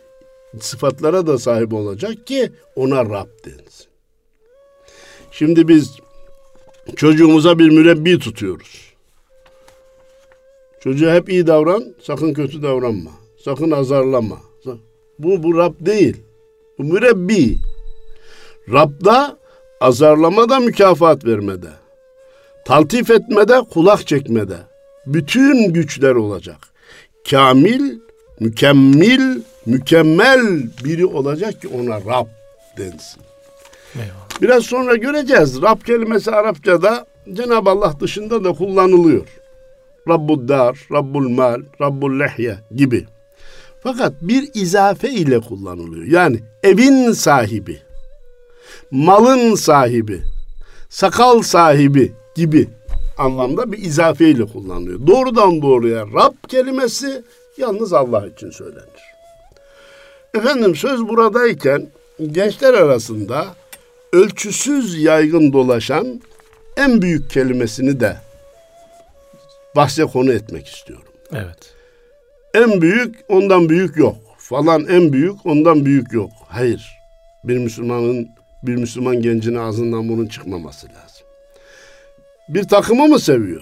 sıfatlara 0.60 1.27
da 1.27 1.38
sahip 1.38 1.73
olacak 1.73 2.27
ki 2.27 2.51
ona 2.75 3.05
Rab 3.05 3.27
densin. 3.45 3.88
Şimdi 5.32 5.67
biz 5.67 5.95
çocuğumuza 6.95 7.60
bir 7.60 7.69
mürebbi 7.69 8.19
tutuyoruz. 8.19 8.89
Çocuğa 10.79 11.13
hep 11.13 11.29
iyi 11.29 11.47
davran, 11.47 11.95
sakın 12.01 12.34
kötü 12.34 12.63
davranma. 12.63 13.12
Sakın 13.45 13.71
azarlama. 13.71 14.38
Bu, 15.19 15.43
bu 15.43 15.58
Rab 15.58 15.73
değil. 15.79 16.17
Bu 16.77 16.84
mürebbi. 16.84 17.58
Rab'da 18.71 19.38
azarlamada 19.82 20.60
mükafat 20.60 21.25
vermede. 21.25 21.69
Taltif 22.69 23.12
etmede, 23.12 23.62
kulak 23.73 24.08
çekmede. 24.08 24.58
Bütün 25.05 25.73
güçler 25.73 26.15
olacak. 26.15 26.58
Kamil, 27.29 27.99
mükemmel, 28.39 29.41
mükemmel 29.65 30.41
biri 30.84 31.05
olacak 31.05 31.62
ki 31.62 31.67
ona 31.67 31.95
Rab 31.95 32.27
densin. 32.77 33.21
Eyvallah. 33.95 34.41
Biraz 34.41 34.63
sonra 34.63 34.95
göreceğiz. 34.95 35.62
Rab 35.62 35.82
kelimesi 35.82 36.32
Arapçada 36.32 37.05
Cenab-ı 37.34 37.69
Allah 37.69 37.93
dışında 37.99 38.43
da 38.43 38.53
kullanılıyor. 38.53 39.27
Rabbul 40.08 40.47
dar, 40.47 40.77
Rabbul 40.91 41.29
mal, 41.29 41.62
Rabbul 41.82 42.19
lehye 42.19 42.55
gibi. 42.75 43.05
Fakat 43.84 44.13
bir 44.21 44.49
izafe 44.53 45.10
ile 45.10 45.39
kullanılıyor. 45.39 46.05
Yani 46.05 46.39
evin 46.63 47.12
sahibi, 47.12 47.79
malın 48.91 49.55
sahibi, 49.55 50.21
sakal 50.89 51.41
sahibi 51.41 52.13
gibi 52.39 52.67
anlamda 53.17 53.71
bir 53.71 53.78
izafeyle 53.78 54.45
kullanılıyor. 54.45 55.08
Doğrudan 55.08 55.62
doğruya 55.62 56.06
Rab 56.08 56.34
kelimesi 56.47 57.23
yalnız 57.58 57.93
Allah 57.93 58.28
için 58.28 58.49
söylenir. 58.49 59.04
Efendim 60.34 60.75
söz 60.75 61.08
buradayken 61.08 61.88
gençler 62.32 62.73
arasında 62.73 63.47
ölçüsüz 64.13 65.04
yaygın 65.04 65.54
dolaşan 65.54 66.21
en 66.78 67.02
büyük 67.02 67.30
kelimesini 67.30 67.99
de 67.99 68.17
bahse 69.75 70.06
konu 70.06 70.34
etmek 70.34 70.67
istiyorum. 70.67 71.13
Evet. 71.34 71.73
En 72.54 72.82
büyük 72.82 73.15
ondan 73.30 73.69
büyük 73.69 73.97
yok. 73.97 74.15
Falan 74.38 74.86
en 74.88 75.13
büyük 75.13 75.45
ondan 75.45 75.86
büyük 75.86 76.13
yok. 76.13 76.32
Hayır. 76.47 76.99
Bir 77.43 77.58
Müslümanın 77.58 78.30
bir 78.63 78.75
Müslüman 78.75 79.21
gencin 79.21 79.56
ağzından 79.56 80.10
bunun 80.10 80.28
çıkmaması 80.28 80.88
lazım. 80.88 81.09
Bir 82.49 82.63
takımı 82.63 83.07
mı 83.07 83.19
seviyor? 83.19 83.62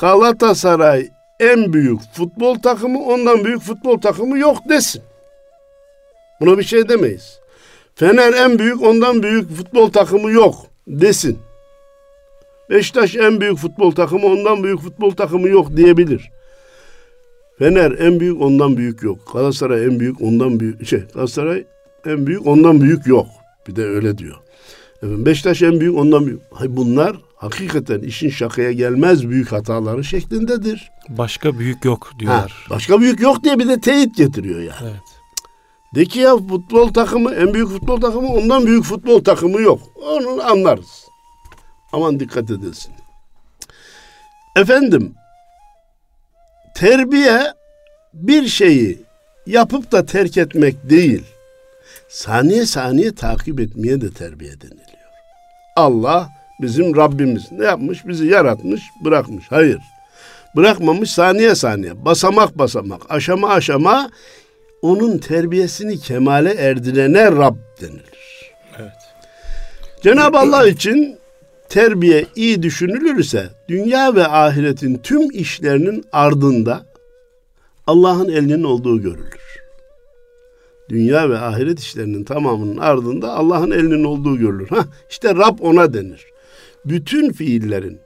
Galatasaray 0.00 1.08
en 1.40 1.72
büyük 1.72 2.00
futbol 2.12 2.54
takımı 2.54 3.04
ondan 3.04 3.44
büyük 3.44 3.62
futbol 3.62 4.00
takımı 4.00 4.38
yok 4.38 4.58
desin. 4.68 5.02
Buna 6.40 6.58
bir 6.58 6.62
şey 6.62 6.88
demeyiz. 6.88 7.40
Fener 7.94 8.32
en 8.32 8.58
büyük 8.58 8.82
ondan 8.82 9.22
büyük 9.22 9.50
futbol 9.50 9.90
takımı 9.90 10.30
yok 10.30 10.54
desin. 10.86 11.38
Beşiktaş 12.70 13.16
en 13.16 13.40
büyük 13.40 13.58
futbol 13.58 13.90
takımı 13.90 14.26
ondan 14.26 14.62
büyük 14.62 14.80
futbol 14.80 15.10
takımı 15.10 15.48
yok 15.48 15.76
diyebilir. 15.76 16.30
Fener 17.58 17.92
en 17.98 18.20
büyük 18.20 18.40
ondan 18.40 18.76
büyük 18.76 19.02
yok. 19.02 19.18
Galatasaray 19.32 19.84
en 19.84 20.00
büyük 20.00 20.22
ondan 20.22 20.60
büyük 20.60 20.86
şey 20.86 21.00
Galatasaray 21.14 21.66
en 22.06 22.26
büyük 22.26 22.46
ondan 22.46 22.80
büyük 22.80 23.06
yok. 23.06 23.26
Bir 23.68 23.76
de 23.76 23.84
öyle 23.84 24.18
diyor. 24.18 24.36
Efendim, 25.02 25.26
Beşiktaş 25.26 25.62
en 25.62 25.80
büyük 25.80 25.98
ondan 25.98 26.26
büyük. 26.26 26.40
Hayır 26.50 26.76
bunlar 26.76 27.16
hakikaten 27.36 28.00
işin 28.00 28.30
şakaya 28.30 28.72
gelmez 28.72 29.28
büyük 29.28 29.52
hataları 29.52 30.04
şeklindedir. 30.04 30.90
Başka 31.08 31.58
büyük 31.58 31.84
yok 31.84 32.10
diyorlar. 32.18 32.64
Ha, 32.68 32.74
başka 32.74 33.00
büyük 33.00 33.20
yok 33.20 33.44
diye 33.44 33.58
bir 33.58 33.68
de 33.68 33.80
teyit 33.80 34.16
getiriyor 34.16 34.60
yani. 34.60 34.80
Evet. 34.82 35.02
De 35.94 36.04
ki 36.04 36.18
ya 36.18 36.36
futbol 36.36 36.92
takımı 36.92 37.34
en 37.34 37.54
büyük 37.54 37.68
futbol 37.68 38.00
takımı 38.00 38.28
ondan 38.28 38.66
büyük 38.66 38.84
futbol 38.84 39.24
takımı 39.24 39.60
yok. 39.60 39.80
Onu 39.96 40.50
anlarız. 40.50 41.04
Aman 41.92 42.20
dikkat 42.20 42.50
edilsin. 42.50 42.92
Efendim 44.56 45.14
terbiye 46.76 47.52
bir 48.14 48.48
şeyi 48.48 49.02
yapıp 49.46 49.92
da 49.92 50.06
terk 50.06 50.36
etmek 50.36 50.90
değil. 50.90 51.24
Saniye 52.08 52.66
saniye 52.66 53.14
takip 53.14 53.60
etmeye 53.60 54.00
de 54.00 54.10
terbiye 54.10 54.60
deniliyor. 54.60 54.87
Allah 55.78 56.28
bizim 56.60 56.96
Rabbimiz 56.96 57.52
ne 57.52 57.64
yapmış? 57.64 58.06
Bizi 58.06 58.26
yaratmış, 58.26 58.82
bırakmış. 59.04 59.44
Hayır. 59.50 59.78
Bırakmamış 60.56 61.10
saniye 61.10 61.54
saniye, 61.54 62.04
basamak 62.04 62.58
basamak, 62.58 63.02
aşama 63.08 63.48
aşama 63.48 64.10
onun 64.82 65.18
terbiyesini 65.18 65.98
kemale 65.98 66.54
erdirene 66.54 67.24
Rab 67.32 67.56
denilir. 67.80 68.52
Evet. 68.78 68.92
Cenab-ı 70.02 70.38
Allah 70.38 70.68
için 70.68 71.18
terbiye 71.68 72.26
iyi 72.36 72.62
düşünülürse 72.62 73.48
dünya 73.68 74.14
ve 74.14 74.26
ahiretin 74.26 74.98
tüm 75.02 75.30
işlerinin 75.30 76.04
ardında 76.12 76.86
Allah'ın 77.86 78.28
elinin 78.28 78.62
olduğu 78.64 79.02
görülür. 79.02 79.57
Dünya 80.88 81.30
ve 81.30 81.38
ahiret 81.38 81.80
işlerinin 81.80 82.24
tamamının 82.24 82.76
ardında 82.76 83.32
Allah'ın 83.32 83.70
elinin 83.70 84.04
olduğu 84.04 84.38
görülür. 84.38 84.68
Ha 84.68 84.84
işte 85.10 85.34
Rab 85.34 85.58
ona 85.60 85.94
denir. 85.94 86.26
Bütün 86.84 87.32
fiillerin 87.32 87.98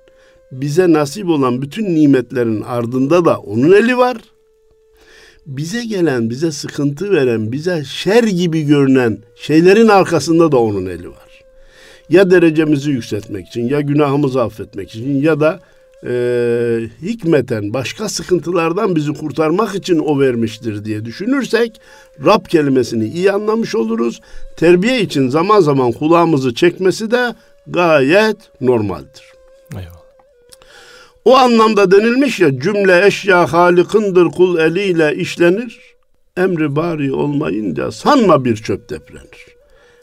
bize 0.53 0.93
nasip 0.93 1.29
olan 1.29 1.63
bütün 1.63 1.95
nimetlerin 1.95 2.63
ardında 2.63 3.25
da 3.25 3.39
onun 3.39 3.73
eli 3.73 3.97
var. 3.97 4.17
Bize 5.47 5.85
gelen, 5.85 6.31
bize 6.31 6.53
sıkıntı 6.53 7.11
veren, 7.11 7.53
bize 7.53 7.85
şer 7.85 8.25
gibi 8.25 8.63
görünen 8.63 9.19
şeylerin 9.35 9.89
arkasında 9.89 10.53
da 10.53 10.59
onun 10.59 10.87
eli 10.87 11.09
var 11.09 11.33
ya 12.13 12.31
derecemizi 12.31 12.91
yükseltmek 12.91 13.49
için 13.49 13.69
ya 13.69 13.81
günahımızı 13.81 14.43
affetmek 14.43 14.89
için 14.89 15.23
ya 15.23 15.41
da 15.41 15.61
e, 16.07 16.15
hikmeten 17.03 17.75
başka 17.75 18.09
sıkıntılardan 18.09 18.97
bizi 18.97 19.13
kurtarmak 19.13 19.75
için 19.75 19.99
o 19.99 20.21
vermiştir 20.21 20.85
diye 20.85 21.05
düşünürsek 21.05 21.81
Rab 22.25 22.47
kelimesini 22.47 23.05
iyi 23.05 23.33
anlamış 23.33 23.75
oluruz. 23.75 24.21
Terbiye 24.57 25.01
için 25.01 25.29
zaman 25.29 25.61
zaman 25.61 25.93
kulağımızı 25.93 26.55
çekmesi 26.55 27.11
de 27.11 27.35
gayet 27.67 28.37
normaldir. 28.61 29.33
Eyvallah. 29.73 30.03
O 31.25 31.37
anlamda 31.37 31.91
denilmiş 31.91 32.41
ya 32.41 32.61
cümle 32.61 33.07
eşya 33.07 33.53
halikındır 33.53 34.27
kul 34.27 34.59
eliyle 34.59 35.17
işlenir. 35.17 35.81
Emri 36.37 36.77
bari 36.77 37.13
olmayınca 37.13 37.93
sanma 37.93 38.45
bir 38.45 38.57
çöp 38.57 38.91
deprenir 38.91 39.53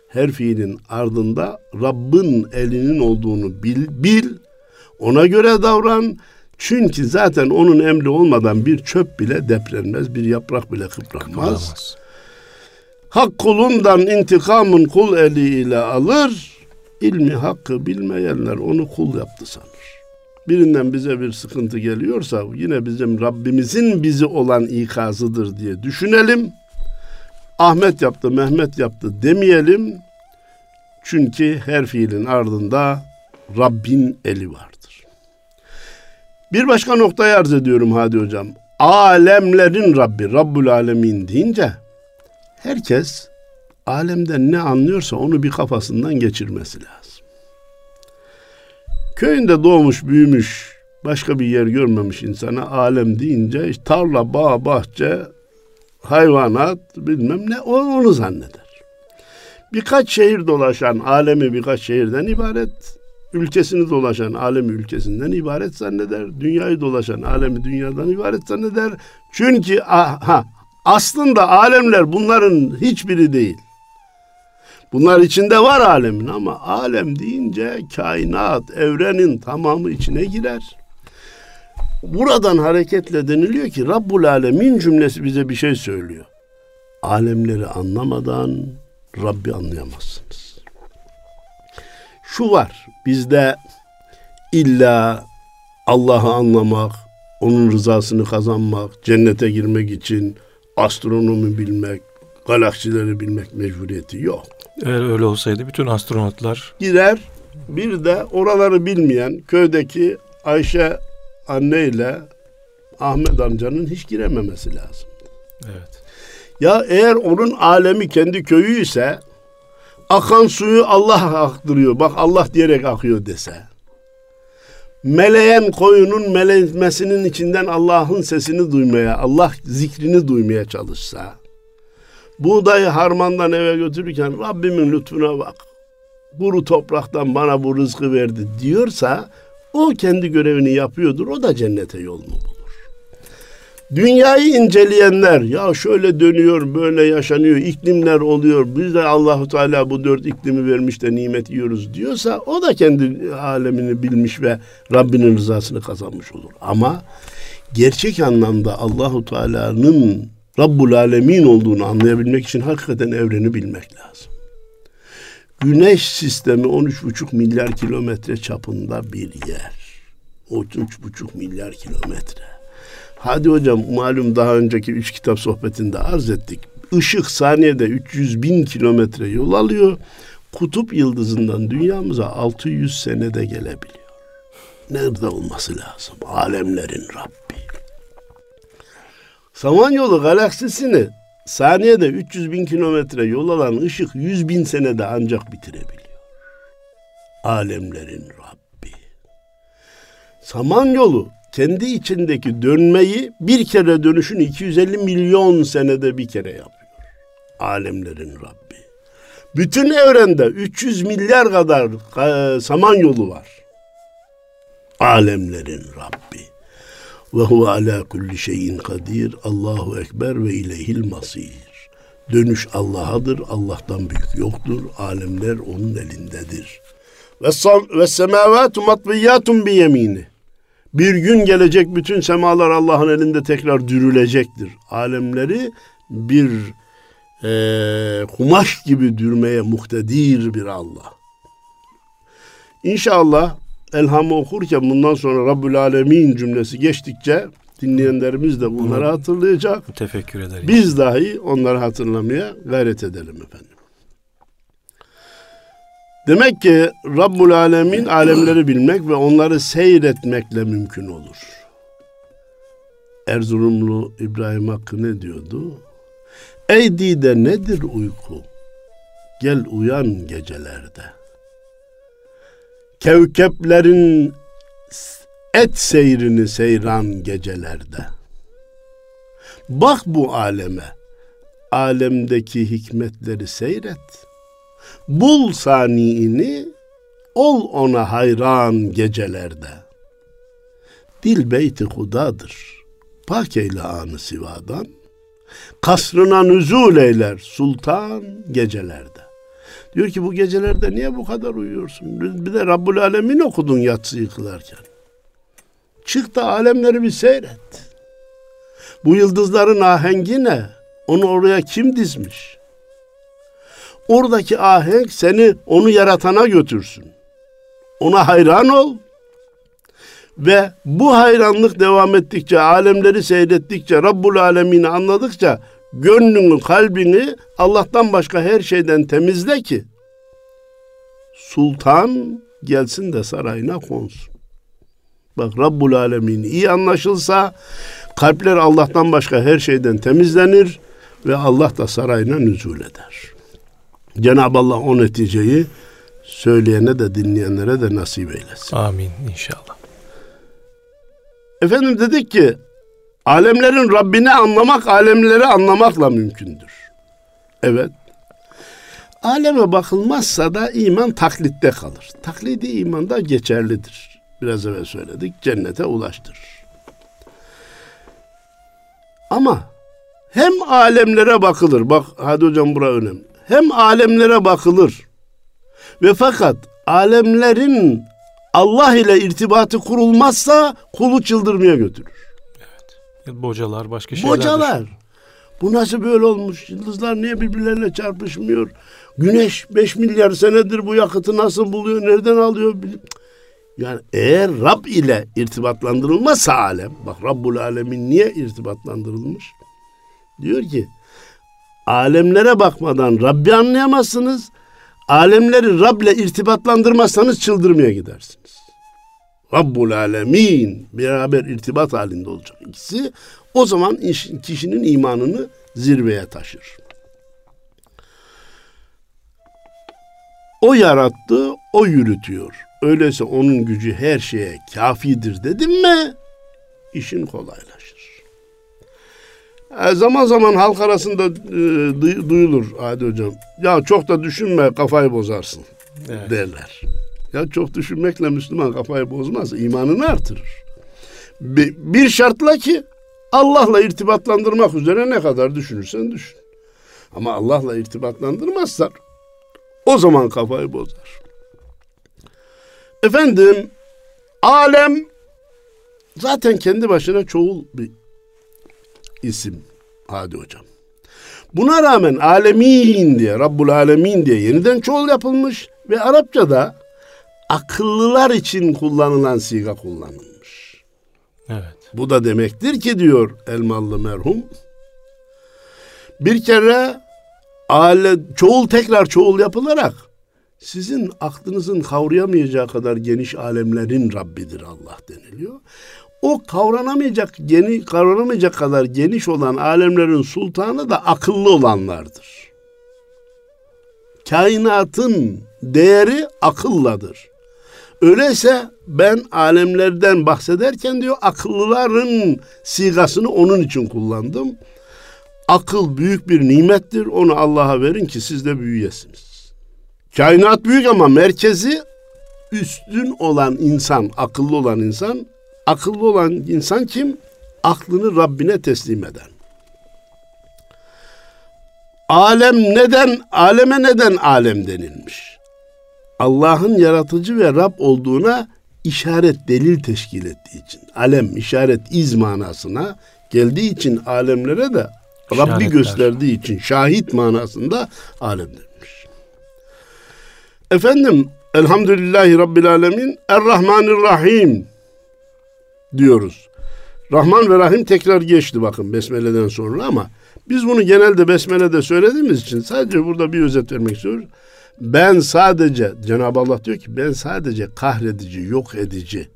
her 0.09 0.31
fiilin 0.31 0.79
ardında 0.89 1.59
Rabbin 1.81 2.47
elinin 2.53 2.99
olduğunu 2.99 3.63
bil, 3.63 3.87
bil, 3.89 4.29
ona 4.99 5.27
göre 5.27 5.61
davran. 5.63 6.17
Çünkü 6.57 7.05
zaten 7.05 7.49
onun 7.49 7.79
emri 7.79 8.09
olmadan 8.09 8.65
bir 8.65 8.77
çöp 8.77 9.19
bile 9.19 9.49
deprenmez, 9.49 10.15
bir 10.15 10.25
yaprak 10.25 10.71
bile 10.71 10.87
kıpranmaz. 10.87 11.95
Hak 13.09 13.37
kulundan 13.37 14.01
intikamın 14.01 14.85
kul 14.85 15.17
eliyle 15.17 15.77
alır. 15.77 16.57
İlmi 17.01 17.33
hakkı 17.33 17.85
bilmeyenler 17.85 18.55
onu 18.55 18.87
kul 18.87 19.17
yaptı 19.17 19.45
sanır. 19.45 19.67
Birinden 20.47 20.93
bize 20.93 21.21
bir 21.21 21.31
sıkıntı 21.31 21.79
geliyorsa 21.79 22.43
yine 22.55 22.85
bizim 22.85 23.21
Rabbimizin 23.21 24.03
bizi 24.03 24.25
olan 24.25 24.65
ikazıdır 24.65 25.57
diye 25.57 25.83
düşünelim. 25.83 26.51
Ahmet 27.59 28.01
yaptı, 28.01 28.31
Mehmet 28.31 28.77
yaptı 28.79 29.21
demeyelim. 29.21 29.97
Çünkü 31.03 31.59
her 31.65 31.85
fiilin 31.85 32.25
ardında 32.25 33.05
Rabbin 33.57 34.17
eli 34.25 34.49
vardır. 34.51 34.78
Bir 36.53 36.67
başka 36.67 36.95
noktayı 36.95 37.35
arz 37.35 37.53
ediyorum 37.53 37.91
Hadi 37.91 38.17
Hocam. 38.17 38.47
Alemlerin 38.79 39.97
Rabbi, 39.97 40.33
Rabbul 40.33 40.67
Alemin 40.67 41.27
deyince 41.27 41.71
herkes 42.55 43.29
alemden 43.85 44.51
ne 44.51 44.59
anlıyorsa 44.59 45.15
onu 45.15 45.43
bir 45.43 45.49
kafasından 45.49 46.19
geçirmesi 46.19 46.77
lazım. 46.77 47.25
Köyünde 49.15 49.63
doğmuş, 49.63 50.05
büyümüş, 50.05 50.77
başka 51.05 51.39
bir 51.39 51.45
yer 51.45 51.67
görmemiş 51.67 52.23
insana 52.23 52.67
alem 52.67 53.19
deyince 53.19 53.71
tarla, 53.85 54.33
bağ, 54.33 54.65
bahçe, 54.65 55.19
hayvanat 56.01 56.79
bilmem 56.97 57.49
ne 57.49 57.59
onu 57.59 58.13
zanneder. 58.13 58.69
Birkaç 59.73 60.09
şehir 60.09 60.47
dolaşan 60.47 60.99
alemi 60.99 61.53
birkaç 61.53 61.81
şehirden 61.81 62.27
ibaret. 62.27 62.98
Ülkesini 63.33 63.89
dolaşan 63.89 64.33
alemi 64.33 64.71
ülkesinden 64.71 65.31
ibaret 65.31 65.75
zanneder. 65.75 66.39
Dünyayı 66.39 66.81
dolaşan 66.81 67.21
alemi 67.21 67.63
dünyadan 67.63 68.09
ibaret 68.09 68.47
zanneder. 68.47 68.91
Çünkü 69.31 69.81
aha, 69.81 70.45
aslında 70.85 71.49
alemler 71.49 72.11
bunların 72.13 72.77
hiçbiri 72.81 73.33
değil. 73.33 73.57
Bunlar 74.93 75.19
içinde 75.19 75.59
var 75.59 75.81
alemin 75.81 76.27
ama 76.27 76.59
alem 76.59 77.19
deyince 77.19 77.79
kainat, 77.95 78.71
evrenin 78.77 79.37
tamamı 79.37 79.91
içine 79.91 80.25
girer. 80.25 80.77
Buradan 82.03 82.57
hareketle 82.57 83.27
deniliyor 83.27 83.69
ki 83.69 83.87
Rabbul 83.87 84.23
Alemin 84.23 84.79
cümlesi 84.79 85.23
bize 85.23 85.49
bir 85.49 85.55
şey 85.55 85.75
söylüyor. 85.75 86.25
Alemleri 87.01 87.65
anlamadan 87.67 88.65
Rabbi 89.23 89.53
anlayamazsınız. 89.53 90.28
Şu 92.31 92.51
var 92.51 92.87
bizde 93.05 93.55
illa 94.51 95.25
Allah'ı 95.87 96.33
anlamak, 96.33 96.91
onun 97.41 97.71
rızasını 97.71 98.25
kazanmak, 98.25 99.03
cennete 99.03 99.51
girmek 99.51 99.91
için 99.91 100.37
astronomi 100.77 101.57
bilmek, 101.57 102.01
galaksileri 102.47 103.19
bilmek 103.19 103.53
mecburiyeti 103.53 104.17
yok. 104.17 104.43
Eğer 104.85 105.11
öyle 105.11 105.25
olsaydı 105.25 105.67
bütün 105.67 105.87
astronotlar 105.87 106.73
Girer 106.79 107.19
bir 107.69 108.05
de 108.05 108.23
oraları 108.23 108.85
bilmeyen 108.85 109.41
köydeki 109.47 110.17
Ayşe 110.43 110.99
anne 111.47 111.83
ile 111.83 112.19
Ahmet 112.99 113.39
amcanın 113.39 113.87
hiç 113.87 114.07
girememesi 114.07 114.75
lazım. 114.75 115.09
evet. 115.65 116.03
Ya 116.61 116.85
eğer 116.89 117.15
onun 117.15 117.51
alemi 117.51 118.09
kendi 118.09 118.43
köyü 118.43 118.81
ise 118.81 119.19
akan 120.09 120.47
suyu 120.47 120.85
Allah 120.85 121.39
aktırıyor. 121.39 121.99
Bak 121.99 122.11
Allah 122.15 122.47
diyerek 122.53 122.85
akıyor 122.85 123.25
dese. 123.25 123.53
Meleyen 125.03 125.71
koyunun 125.71 126.31
melemesinin 126.31 127.25
içinden 127.25 127.65
Allah'ın 127.65 128.21
sesini 128.21 128.71
duymaya, 128.71 129.17
Allah 129.17 129.51
zikrini 129.63 130.27
duymaya 130.27 130.65
çalışsa. 130.65 131.35
Buğdayı 132.39 132.85
harmandan 132.85 133.51
eve 133.51 133.75
götürürken 133.75 134.39
Rabbimin 134.39 134.91
lütfuna 134.91 135.39
bak. 135.39 135.55
Buru 136.33 136.63
topraktan 136.63 137.35
bana 137.35 137.63
bu 137.63 137.77
rızkı 137.77 138.13
verdi 138.13 138.47
diyorsa 138.61 139.29
o 139.73 139.89
kendi 139.89 140.31
görevini 140.31 140.71
yapıyordur. 140.73 141.27
O 141.27 141.43
da 141.43 141.55
cennete 141.55 141.99
yolunu 141.99 142.27
bulur. 142.27 142.58
Dünyayı 143.95 144.47
inceleyenler 144.55 145.41
ya 145.41 145.73
şöyle 145.73 146.19
dönüyor, 146.19 146.75
böyle 146.75 147.03
yaşanıyor, 147.03 147.57
iklimler 147.57 148.19
oluyor. 148.19 148.65
Biz 148.75 148.93
de 148.93 149.03
Allahu 149.03 149.47
Teala 149.47 149.89
bu 149.89 150.03
dört 150.03 150.25
iklimi 150.25 150.71
vermiş 150.71 151.01
de 151.01 151.15
nimet 151.15 151.49
yiyoruz 151.49 151.93
diyorsa 151.93 152.39
o 152.39 152.61
da 152.61 152.73
kendi 152.73 153.33
alemini 153.33 154.03
bilmiş 154.03 154.41
ve 154.41 154.59
Rabbinin 154.93 155.37
rızasını 155.37 155.81
kazanmış 155.81 156.31
olur. 156.31 156.51
Ama 156.61 157.03
gerçek 157.73 158.19
anlamda 158.19 158.79
Allahu 158.79 159.25
Teala'nın 159.25 160.29
Rabbul 160.59 160.91
Alemin 160.91 161.43
olduğunu 161.43 161.85
anlayabilmek 161.85 162.45
için 162.45 162.61
hakikaten 162.61 163.11
evreni 163.11 163.53
bilmek 163.53 163.95
lazım. 163.95 164.31
Güneş 165.59 166.09
sistemi 166.09 166.63
13,5 166.63 167.35
milyar 167.35 167.71
kilometre 167.71 168.37
çapında 168.37 169.13
bir 169.13 169.47
yer. 169.47 169.71
13,5 170.51 171.37
milyar 171.37 171.73
kilometre. 171.73 172.58
Hadi 173.19 173.49
hocam 173.49 173.91
malum 173.91 174.35
daha 174.35 174.55
önceki 174.55 174.91
üç 174.91 175.11
kitap 175.11 175.39
sohbetinde 175.39 175.99
arz 175.99 176.29
ettik. 176.29 176.59
Işık 176.91 177.31
saniyede 177.31 177.83
300 177.83 178.41
bin 178.41 178.65
kilometre 178.65 179.27
yol 179.27 179.53
alıyor. 179.53 179.97
Kutup 180.51 180.93
yıldızından 180.93 181.69
dünyamıza 181.69 182.25
600 182.25 182.99
senede 182.99 183.45
gelebiliyor. 183.45 184.09
Nerede 184.89 185.27
olması 185.27 185.71
lazım? 185.71 186.15
Alemlerin 186.25 187.07
Rabbi. 187.15 187.59
Samanyolu 189.53 190.21
galaksisini 190.21 191.07
saniyede 191.45 192.07
300 192.07 192.51
bin 192.51 192.65
kilometre 192.65 193.25
yol 193.25 193.49
alan 193.49 193.77
ışık 193.77 194.15
100 194.15 194.47
bin 194.47 194.63
senede 194.63 195.05
ancak 195.05 195.51
bitirebiliyor. 195.51 196.09
Alemlerin 197.43 198.29
Rabbi. 198.29 198.91
Samanyolu 200.41 201.29
kendi 201.51 201.85
içindeki 201.85 202.61
dönmeyi 202.61 203.31
bir 203.41 203.65
kere 203.65 204.03
dönüşün 204.03 204.39
250 204.39 204.97
milyon 204.97 205.63
senede 205.63 206.17
bir 206.17 206.27
kere 206.27 206.49
yapıyor. 206.49 206.69
Alemlerin 207.59 208.35
Rabbi. 208.35 208.75
Bütün 209.55 209.89
evrende 209.89 210.45
300 210.45 211.01
milyar 211.01 211.51
kadar 211.51 211.89
e, 212.55 212.61
samanyolu 212.61 213.29
var. 213.29 213.47
Alemlerin 214.99 215.83
Rabbi. 215.95 216.39
Ve 217.33 217.43
huve 217.43 217.69
ala 217.69 218.03
kulli 218.03 218.37
şeyin 218.37 218.77
kadir. 218.77 219.35
Allahu 219.43 219.99
ekber 219.99 220.43
ve 220.45 220.53
ileyhil 220.53 221.05
masir. 221.05 221.89
Dönüş 222.31 222.67
Allah'adır. 222.73 223.41
Allah'tan 223.49 224.09
büyük 224.09 224.35
yoktur. 224.35 224.81
Alemler 224.97 225.57
onun 225.57 225.95
elindedir. 225.95 226.81
Ve, 227.41 228.07
semavatu 228.07 228.81
matviyyatun 228.81 229.65
bi 229.65 229.75
yemini. 229.75 230.27
Bir 230.93 231.15
gün 231.15 231.45
gelecek 231.45 231.95
bütün 231.95 232.21
semalar 232.21 232.69
Allah'ın 232.69 233.09
elinde 233.09 233.43
tekrar 233.43 233.87
dürülecektir. 233.87 234.69
Alemleri 234.89 235.71
bir 236.09 236.51
e, 237.43 238.25
kumaş 238.25 238.83
gibi 238.83 239.17
dürmeye 239.17 239.61
muhtedir 239.61 240.53
bir 240.53 240.65
Allah. 240.65 241.13
İnşallah 242.83 243.55
elhamı 243.93 244.35
okurken 244.35 244.81
bundan 244.81 245.13
sonra 245.13 245.45
Rabbül 245.45 245.75
Alemin 245.75 246.35
cümlesi 246.35 246.79
geçtikçe 246.79 247.45
dinleyenlerimiz 247.81 248.61
de 248.61 248.79
bunları 248.79 249.05
hatırlayacak. 249.05 249.95
Tefekkür 249.95 250.39
ederiz. 250.39 250.67
Biz 250.67 250.97
dahi 250.97 251.39
onları 251.39 251.77
hatırlamaya 251.77 252.55
gayret 252.65 253.03
edelim 253.03 253.35
efendim. 253.35 253.78
Demek 256.27 256.61
ki 256.61 256.91
Rabbul 257.05 257.51
Alemin 257.51 258.05
alemleri 258.05 258.67
bilmek 258.67 259.07
ve 259.07 259.13
onları 259.13 259.59
seyretmekle 259.59 260.63
mümkün 260.63 261.07
olur. 261.07 261.37
Erzurumlu 263.27 264.13
İbrahim 264.19 264.67
Hakkı 264.67 265.03
ne 265.03 265.21
diyordu? 265.21 265.81
Ey 266.69 266.97
dide 266.97 267.43
nedir 267.43 267.83
uyku? 267.83 268.43
Gel 269.41 269.65
uyan 269.71 270.27
gecelerde. 270.27 271.03
Kevkeplerin 272.99 274.33
et 275.53 275.77
seyrini 275.77 276.47
seyran 276.47 277.23
gecelerde. 277.23 278.05
Bak 279.69 280.01
bu 280.05 280.35
aleme, 280.35 280.95
alemdeki 281.71 282.71
hikmetleri 282.71 283.47
seyret.'' 283.47 284.28
Bul 285.09 285.53
saniini, 285.53 286.65
ol 287.35 287.69
ona 287.73 288.11
hayran 288.11 288.91
gecelerde. 288.91 289.69
Dil 291.23 291.51
beyti 291.51 291.85
hudadır, 291.85 292.83
pak 293.27 293.57
eyle 293.57 293.81
anı 293.81 294.19
sivadan. 294.19 294.87
Kasrına 295.81 296.43
nüzul 296.43 296.97
eyler 296.97 297.37
sultan 297.37 298.23
gecelerde. 298.51 299.19
Diyor 299.95 300.09
ki 300.09 300.23
bu 300.23 300.33
gecelerde 300.33 300.91
niye 300.91 301.15
bu 301.15 301.25
kadar 301.25 301.55
uyuyorsun? 301.55 302.21
Bir 302.45 302.53
de 302.53 302.65
Rabbul 302.65 302.97
Alemin 302.97 303.39
okudun 303.39 303.79
yatsıyı 303.79 304.29
kılarken. 304.29 304.79
Çık 306.05 306.35
da 306.35 306.47
alemleri 306.47 307.03
bir 307.03 307.11
seyret. 307.11 307.89
Bu 309.05 309.15
yıldızların 309.15 309.81
ahengi 309.81 310.43
ne? 310.43 310.65
Onu 311.07 311.25
oraya 311.25 311.61
kim 311.61 311.95
dizmiş? 311.95 312.58
Oradaki 314.09 314.59
ahenk 314.59 315.11
seni 315.11 315.55
onu 315.65 315.89
yaratana 315.89 316.45
götürsün. 316.45 317.05
Ona 317.99 318.27
hayran 318.27 318.69
ol. 318.69 318.95
Ve 320.37 320.71
bu 320.85 321.17
hayranlık 321.17 321.79
devam 321.79 322.15
ettikçe, 322.15 322.59
alemleri 322.59 323.23
seyrettikçe, 323.23 323.95
Rabbul 323.95 324.35
Alemini 324.35 324.87
anladıkça 324.87 325.59
gönlünü, 325.93 326.59
kalbini 326.59 327.35
Allah'tan 327.57 328.13
başka 328.13 328.41
her 328.41 328.61
şeyden 328.61 329.03
temizle 329.03 329.61
ki 329.61 329.83
sultan 331.35 332.41
gelsin 332.63 333.13
de 333.13 333.23
sarayına 333.23 333.79
konsun. 333.79 334.33
Bak 335.37 335.53
Rabbul 335.57 335.93
Alemin 335.93 336.43
iyi 336.43 336.69
anlaşılsa 336.69 337.53
kalpler 338.17 338.57
Allah'tan 338.57 339.11
başka 339.11 339.41
her 339.41 339.59
şeyden 339.59 339.97
temizlenir 339.97 340.79
ve 341.25 341.35
Allah 341.35 341.77
da 341.77 341.87
sarayına 341.87 342.39
nüzul 342.39 342.79
eder. 342.79 343.38
Cenab-ı 344.21 344.57
Allah 344.57 344.79
o 344.79 344.97
neticeyi 344.97 345.65
söyleyene 346.23 346.99
de 346.99 347.15
dinleyenlere 347.15 347.81
de 347.81 347.95
nasip 347.95 348.35
eylesin. 348.35 348.75
Amin 348.77 349.11
inşallah. 349.31 349.75
Efendim 351.61 351.99
dedik 351.99 352.31
ki 352.31 352.57
alemlerin 353.25 353.91
Rabbini 353.91 354.31
anlamak 354.31 354.87
alemleri 354.87 355.45
anlamakla 355.45 356.09
mümkündür. 356.09 356.71
Evet. 357.63 357.91
Aleme 359.23 359.71
bakılmazsa 359.71 360.53
da 360.53 360.71
iman 360.71 361.11
taklitte 361.11 361.71
kalır. 361.71 362.09
Taklidi 362.23 362.67
iman 362.67 363.09
da 363.09 363.19
geçerlidir. 363.19 364.21
Biraz 364.41 364.65
evvel 364.65 364.85
söyledik. 364.85 365.33
Cennete 365.41 365.85
ulaştırır. 365.85 366.63
Ama 369.29 369.63
hem 370.31 370.61
alemlere 370.69 371.41
bakılır. 371.41 371.89
Bak 371.89 372.05
hadi 372.17 372.45
hocam 372.45 372.75
bura 372.75 372.89
önemli 372.91 373.28
hem 373.49 373.71
alemlere 373.71 374.45
bakılır 374.45 375.07
ve 376.01 376.13
fakat 376.13 376.55
alemlerin 376.87 378.03
Allah 378.53 378.95
ile 378.95 379.19
irtibatı 379.19 379.77
kurulmazsa 379.77 380.75
kulu 380.93 381.23
çıldırmaya 381.23 381.75
götürür. 381.75 382.11
Evet. 382.57 383.41
Bocalar 383.41 383.91
başka 383.91 384.15
şeyler. 384.15 384.37
Bocalar. 384.37 384.81
Düşün. 384.81 384.95
Bu 385.61 385.73
nasıl 385.73 386.01
böyle 386.01 386.25
olmuş? 386.25 386.69
Yıldızlar 386.69 387.15
niye 387.15 387.41
birbirlerine 387.41 387.93
çarpışmıyor? 387.93 388.71
Güneş 389.17 389.65
5 389.75 389.95
milyar 389.95 390.31
senedir 390.31 390.85
bu 390.85 390.95
yakıtı 390.95 391.37
nasıl 391.37 391.73
buluyor? 391.73 392.01
Nereden 392.01 392.37
alıyor? 392.37 392.75
Yani 393.77 393.99
eğer 394.13 394.51
Rab 394.61 394.85
ile 394.85 395.27
irtibatlandırılmazsa 395.35 396.53
alem, 396.53 396.91
bak 397.05 397.23
Rabbul 397.23 397.55
Alemin 397.55 398.09
niye 398.09 398.31
irtibatlandırılmış? 398.31 399.43
Diyor 400.41 400.61
ki 400.61 400.87
alemlere 401.85 402.59
bakmadan 402.59 403.21
Rabbi 403.21 403.55
anlayamazsınız. 403.55 404.49
Alemleri 405.07 405.79
Rab'le 405.79 406.17
irtibatlandırmazsanız 406.17 407.39
çıldırmaya 407.39 407.91
gidersiniz. 407.91 408.59
Rabbul 409.53 409.91
Alemin 409.91 410.87
beraber 410.93 411.45
irtibat 411.45 411.93
halinde 411.93 412.29
olacak 412.29 412.57
ikisi. 412.67 413.11
O 413.53 413.65
zaman 413.65 413.97
kişinin 414.43 414.83
imanını 414.93 415.49
zirveye 415.75 416.25
taşır. 416.25 416.77
O 420.61 420.73
yarattı, 420.73 421.51
o 421.73 421.85
yürütüyor. 421.85 422.55
Öyleyse 422.81 423.23
onun 423.23 423.65
gücü 423.65 423.93
her 423.93 424.19
şeye 424.19 424.59
kafidir 424.75 425.43
dedim 425.43 425.81
mi 425.81 426.13
işin 426.93 427.25
kolaylaşır. 427.25 427.68
E, 429.77 429.95
zaman 429.95 430.25
zaman 430.25 430.55
halk 430.55 430.81
arasında 430.81 431.23
e, 431.23 432.29
duyulur 432.29 432.65
Adi 432.79 433.05
Hocam. 433.05 433.33
Ya 433.63 433.81
çok 433.83 434.07
da 434.07 434.23
düşünme 434.23 434.73
kafayı 434.73 435.11
bozarsın. 435.11 435.63
evet. 436.09 436.29
derler. 436.29 436.81
Ya 437.33 437.47
çok 437.47 437.73
düşünmekle 437.73 438.29
Müslüman 438.29 438.73
kafayı 438.73 439.09
bozmaz, 439.09 439.53
imanını 439.53 440.05
artırır. 440.07 440.63
Bir 441.77 442.09
şartla 442.09 442.57
ki 442.57 442.83
Allah'la 443.31 443.81
irtibatlandırmak 443.81 444.73
üzere 444.73 445.09
ne 445.09 445.21
kadar 445.21 445.55
düşünürsen 445.55 446.11
düşün. 446.11 446.39
Ama 447.15 447.33
Allah'la 447.33 447.77
irtibatlandırmazsan 447.77 448.91
o 449.85 449.97
zaman 449.97 450.29
kafayı 450.29 450.73
bozar. 450.73 451.19
Efendim 453.03 453.69
alem 454.41 455.05
zaten 456.17 456.57
kendi 456.57 456.89
başına 456.89 457.25
çoğul 457.25 457.65
bir 457.73 457.91
isim 459.23 459.63
Hadi 460.07 460.37
hocam. 460.37 460.61
Buna 461.53 461.83
rağmen 461.83 462.15
alemin 462.15 463.19
diye, 463.19 463.39
Rabbul 463.39 463.69
Alemin 463.69 464.25
diye 464.25 464.39
yeniden 464.39 464.79
çoğul 464.79 465.07
yapılmış 465.09 465.69
ve 465.89 466.01
Arapçada 466.01 466.75
akıllılar 467.49 468.31
için 468.31 468.73
kullanılan 468.73 469.37
siga 469.37 469.75
kullanılmış. 469.75 470.83
Evet. 471.49 471.77
Bu 471.93 472.09
da 472.09 472.23
demektir 472.23 472.79
ki 472.79 472.99
diyor 472.99 473.31
Elmalı 473.47 473.99
merhum, 473.99 474.43
bir 476.19 476.43
kere 476.43 477.01
ale, 477.69 478.15
çoğul 478.35 478.67
tekrar 478.67 479.05
çoğul 479.05 479.39
yapılarak 479.39 479.93
sizin 480.59 481.11
aklınızın 481.19 481.81
kavrayamayacağı 481.81 482.67
kadar 482.67 482.97
geniş 482.97 483.35
alemlerin 483.35 484.13
Rabbidir 484.13 484.61
Allah 484.61 484.97
deniliyor. 485.09 485.59
O 486.21 486.41
kavranamayacak, 486.47 487.33
geni, 487.45 487.85
kavranamayacak 487.85 488.53
kadar 488.53 488.85
geniş 488.85 489.27
olan 489.27 489.55
alemlerin 489.55 490.21
sultanı 490.21 490.89
da 490.89 491.05
akıllı 491.05 491.49
olanlardır. 491.49 492.49
Kainatın 494.29 495.39
değeri 495.63 496.27
akılladır. 496.41 497.29
Öyleyse 498.01 498.69
ben 498.87 499.23
alemlerden 499.31 500.25
bahsederken 500.25 501.01
diyor 501.01 501.15
akıllıların 501.21 502.37
sigasını 502.63 503.29
onun 503.29 503.61
için 503.61 503.87
kullandım. 503.87 504.55
Akıl 505.47 505.97
büyük 505.97 506.29
bir 506.29 506.41
nimettir. 506.41 507.05
Onu 507.05 507.35
Allah'a 507.35 507.81
verin 507.81 508.05
ki 508.05 508.21
siz 508.21 508.45
de 508.45 508.59
büyüyesiniz. 508.59 509.53
Kainat 510.17 510.63
büyük 510.63 510.87
ama 510.87 511.07
merkezi 511.07 511.81
üstün 512.51 513.15
olan 513.19 513.57
insan, 513.59 514.11
akıllı 514.17 514.55
olan 514.55 514.79
insan 514.79 515.27
Akıllı 515.69 516.09
olan 516.09 516.31
insan 516.31 516.85
kim? 516.85 517.17
Aklını 517.63 518.15
Rabbine 518.15 518.61
teslim 518.61 519.03
eden. 519.05 519.29
Alem 522.09 522.55
neden, 522.55 523.21
aleme 523.31 523.83
neden 523.83 524.15
alem 524.15 524.67
denilmiş? 524.67 525.37
Allah'ın 526.19 526.77
yaratıcı 526.77 527.37
ve 527.39 527.53
Rab 527.53 527.73
olduğuna 527.77 528.47
işaret, 528.83 529.47
delil 529.47 529.83
teşkil 529.83 530.25
ettiği 530.25 530.65
için. 530.65 530.81
Alem, 530.95 531.37
işaret, 531.37 531.81
iz 531.91 532.15
manasına 532.15 532.95
geldiği 533.29 533.71
için 533.71 534.01
alemlere 534.05 534.73
de 534.73 534.87
Rabbi 535.37 535.65
gösterdiği 535.65 536.39
için 536.39 536.59
şahit 536.59 537.13
manasında 537.13 537.89
alem 538.21 538.47
denilmiş. 538.47 539.05
Efendim, 540.71 541.29
Elhamdülillahi 541.53 542.37
Rabbil 542.37 542.65
Alemin, 542.65 543.19
Errahmanirrahim 543.29 544.67
diyoruz. 545.97 546.49
Rahman 547.11 547.49
ve 547.49 547.59
Rahim 547.59 547.83
tekrar 547.83 548.21
geçti 548.21 548.61
bakın 548.61 548.93
Besmele'den 548.93 549.47
sonra 549.47 549.85
ama 549.85 550.09
biz 550.49 550.67
bunu 550.67 550.81
genelde 550.81 551.27
Besmele'de 551.27 551.81
söylediğimiz 551.81 552.41
için 552.41 552.59
sadece 552.59 553.05
burada 553.05 553.33
bir 553.33 553.41
özet 553.41 553.71
vermek 553.71 553.95
istiyoruz. 553.95 554.25
Ben 554.81 555.19
sadece 555.19 555.93
Cenab-ı 556.05 556.39
Allah 556.39 556.65
diyor 556.65 556.77
ki 556.77 556.97
ben 556.97 557.11
sadece 557.11 557.69
kahredici, 557.75 558.41
yok 558.41 558.75
edici, 558.75 559.29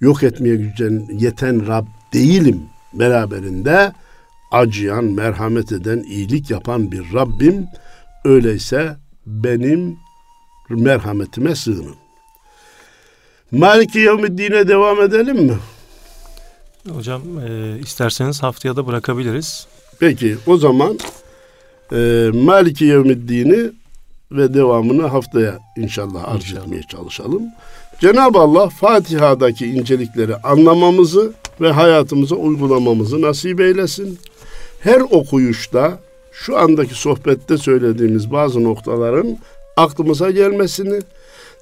yok 0.00 0.22
etmeye 0.22 0.56
gücen, 0.56 1.08
yeten 1.18 1.66
Rab 1.66 1.86
değilim. 2.12 2.60
Beraberinde 2.94 3.92
acıyan, 4.52 5.04
merhamet 5.04 5.72
eden, 5.72 5.98
iyilik 5.98 6.50
yapan 6.50 6.92
bir 6.92 7.02
Rabbim. 7.14 7.66
Öyleyse 8.24 8.96
benim 9.26 9.96
merhametime 10.70 11.54
sığının. 11.54 11.99
Maliki 13.52 13.98
Yevmiddin'e 13.98 14.68
devam 14.68 15.00
edelim 15.00 15.36
mi? 15.36 15.58
Hocam 16.92 17.22
e, 17.48 17.78
isterseniz 17.78 18.42
haftaya 18.42 18.76
da 18.76 18.86
bırakabiliriz. 18.86 19.66
Peki 19.98 20.36
o 20.46 20.56
zaman 20.56 20.98
e, 21.92 22.30
Maliki 22.34 22.84
Yevmiddin'i 22.84 23.70
ve 24.32 24.54
devamını 24.54 25.06
haftaya 25.06 25.58
inşallah 25.76 26.28
arz 26.28 26.44
inşallah. 26.44 26.62
etmeye 26.62 26.82
çalışalım. 26.82 27.42
Cenab-ı 28.00 28.38
Allah 28.38 28.68
Fatiha'daki 28.68 29.66
incelikleri 29.66 30.36
anlamamızı 30.36 31.32
ve 31.60 31.72
hayatımıza 31.72 32.36
uygulamamızı 32.36 33.22
nasip 33.22 33.60
eylesin. 33.60 34.18
Her 34.80 35.00
okuyuşta 35.00 35.98
şu 36.32 36.58
andaki 36.58 36.94
sohbette 36.94 37.58
söylediğimiz 37.58 38.32
bazı 38.32 38.64
noktaların 38.64 39.38
aklımıza 39.76 40.30
gelmesini, 40.30 41.00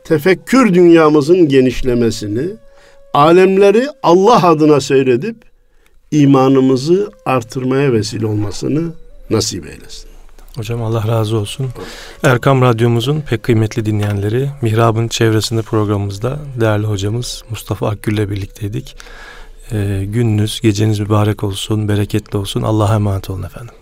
tefekkür 0.04 0.74
dünyamızın 0.74 1.48
genişlemesini, 1.48 2.48
alemleri 3.14 3.86
Allah 4.02 4.48
adına 4.48 4.80
seyredip 4.80 5.36
imanımızı 6.10 7.10
artırmaya 7.24 7.92
vesile 7.92 8.26
olmasını 8.26 8.92
nasip 9.30 9.66
eylesin. 9.66 10.08
Hocam 10.56 10.82
Allah 10.82 11.08
razı 11.08 11.36
olsun. 11.36 11.66
Erkam 12.22 12.62
Radyomuzun 12.62 13.20
pek 13.20 13.42
kıymetli 13.42 13.86
dinleyenleri 13.86 14.50
Mihrab'ın 14.62 15.08
çevresinde 15.08 15.62
programımızda 15.62 16.38
değerli 16.60 16.86
hocamız 16.86 17.42
Mustafa 17.50 17.88
Akgül 17.88 18.12
ile 18.12 18.30
birlikteydik. 18.30 18.96
Ee, 19.72 20.04
gününüz, 20.06 20.60
geceniz 20.60 21.00
mübarek 21.00 21.44
olsun, 21.44 21.88
bereketli 21.88 22.38
olsun. 22.38 22.62
Allah'a 22.62 22.94
emanet 22.94 23.30
olun 23.30 23.42
efendim. 23.42 23.74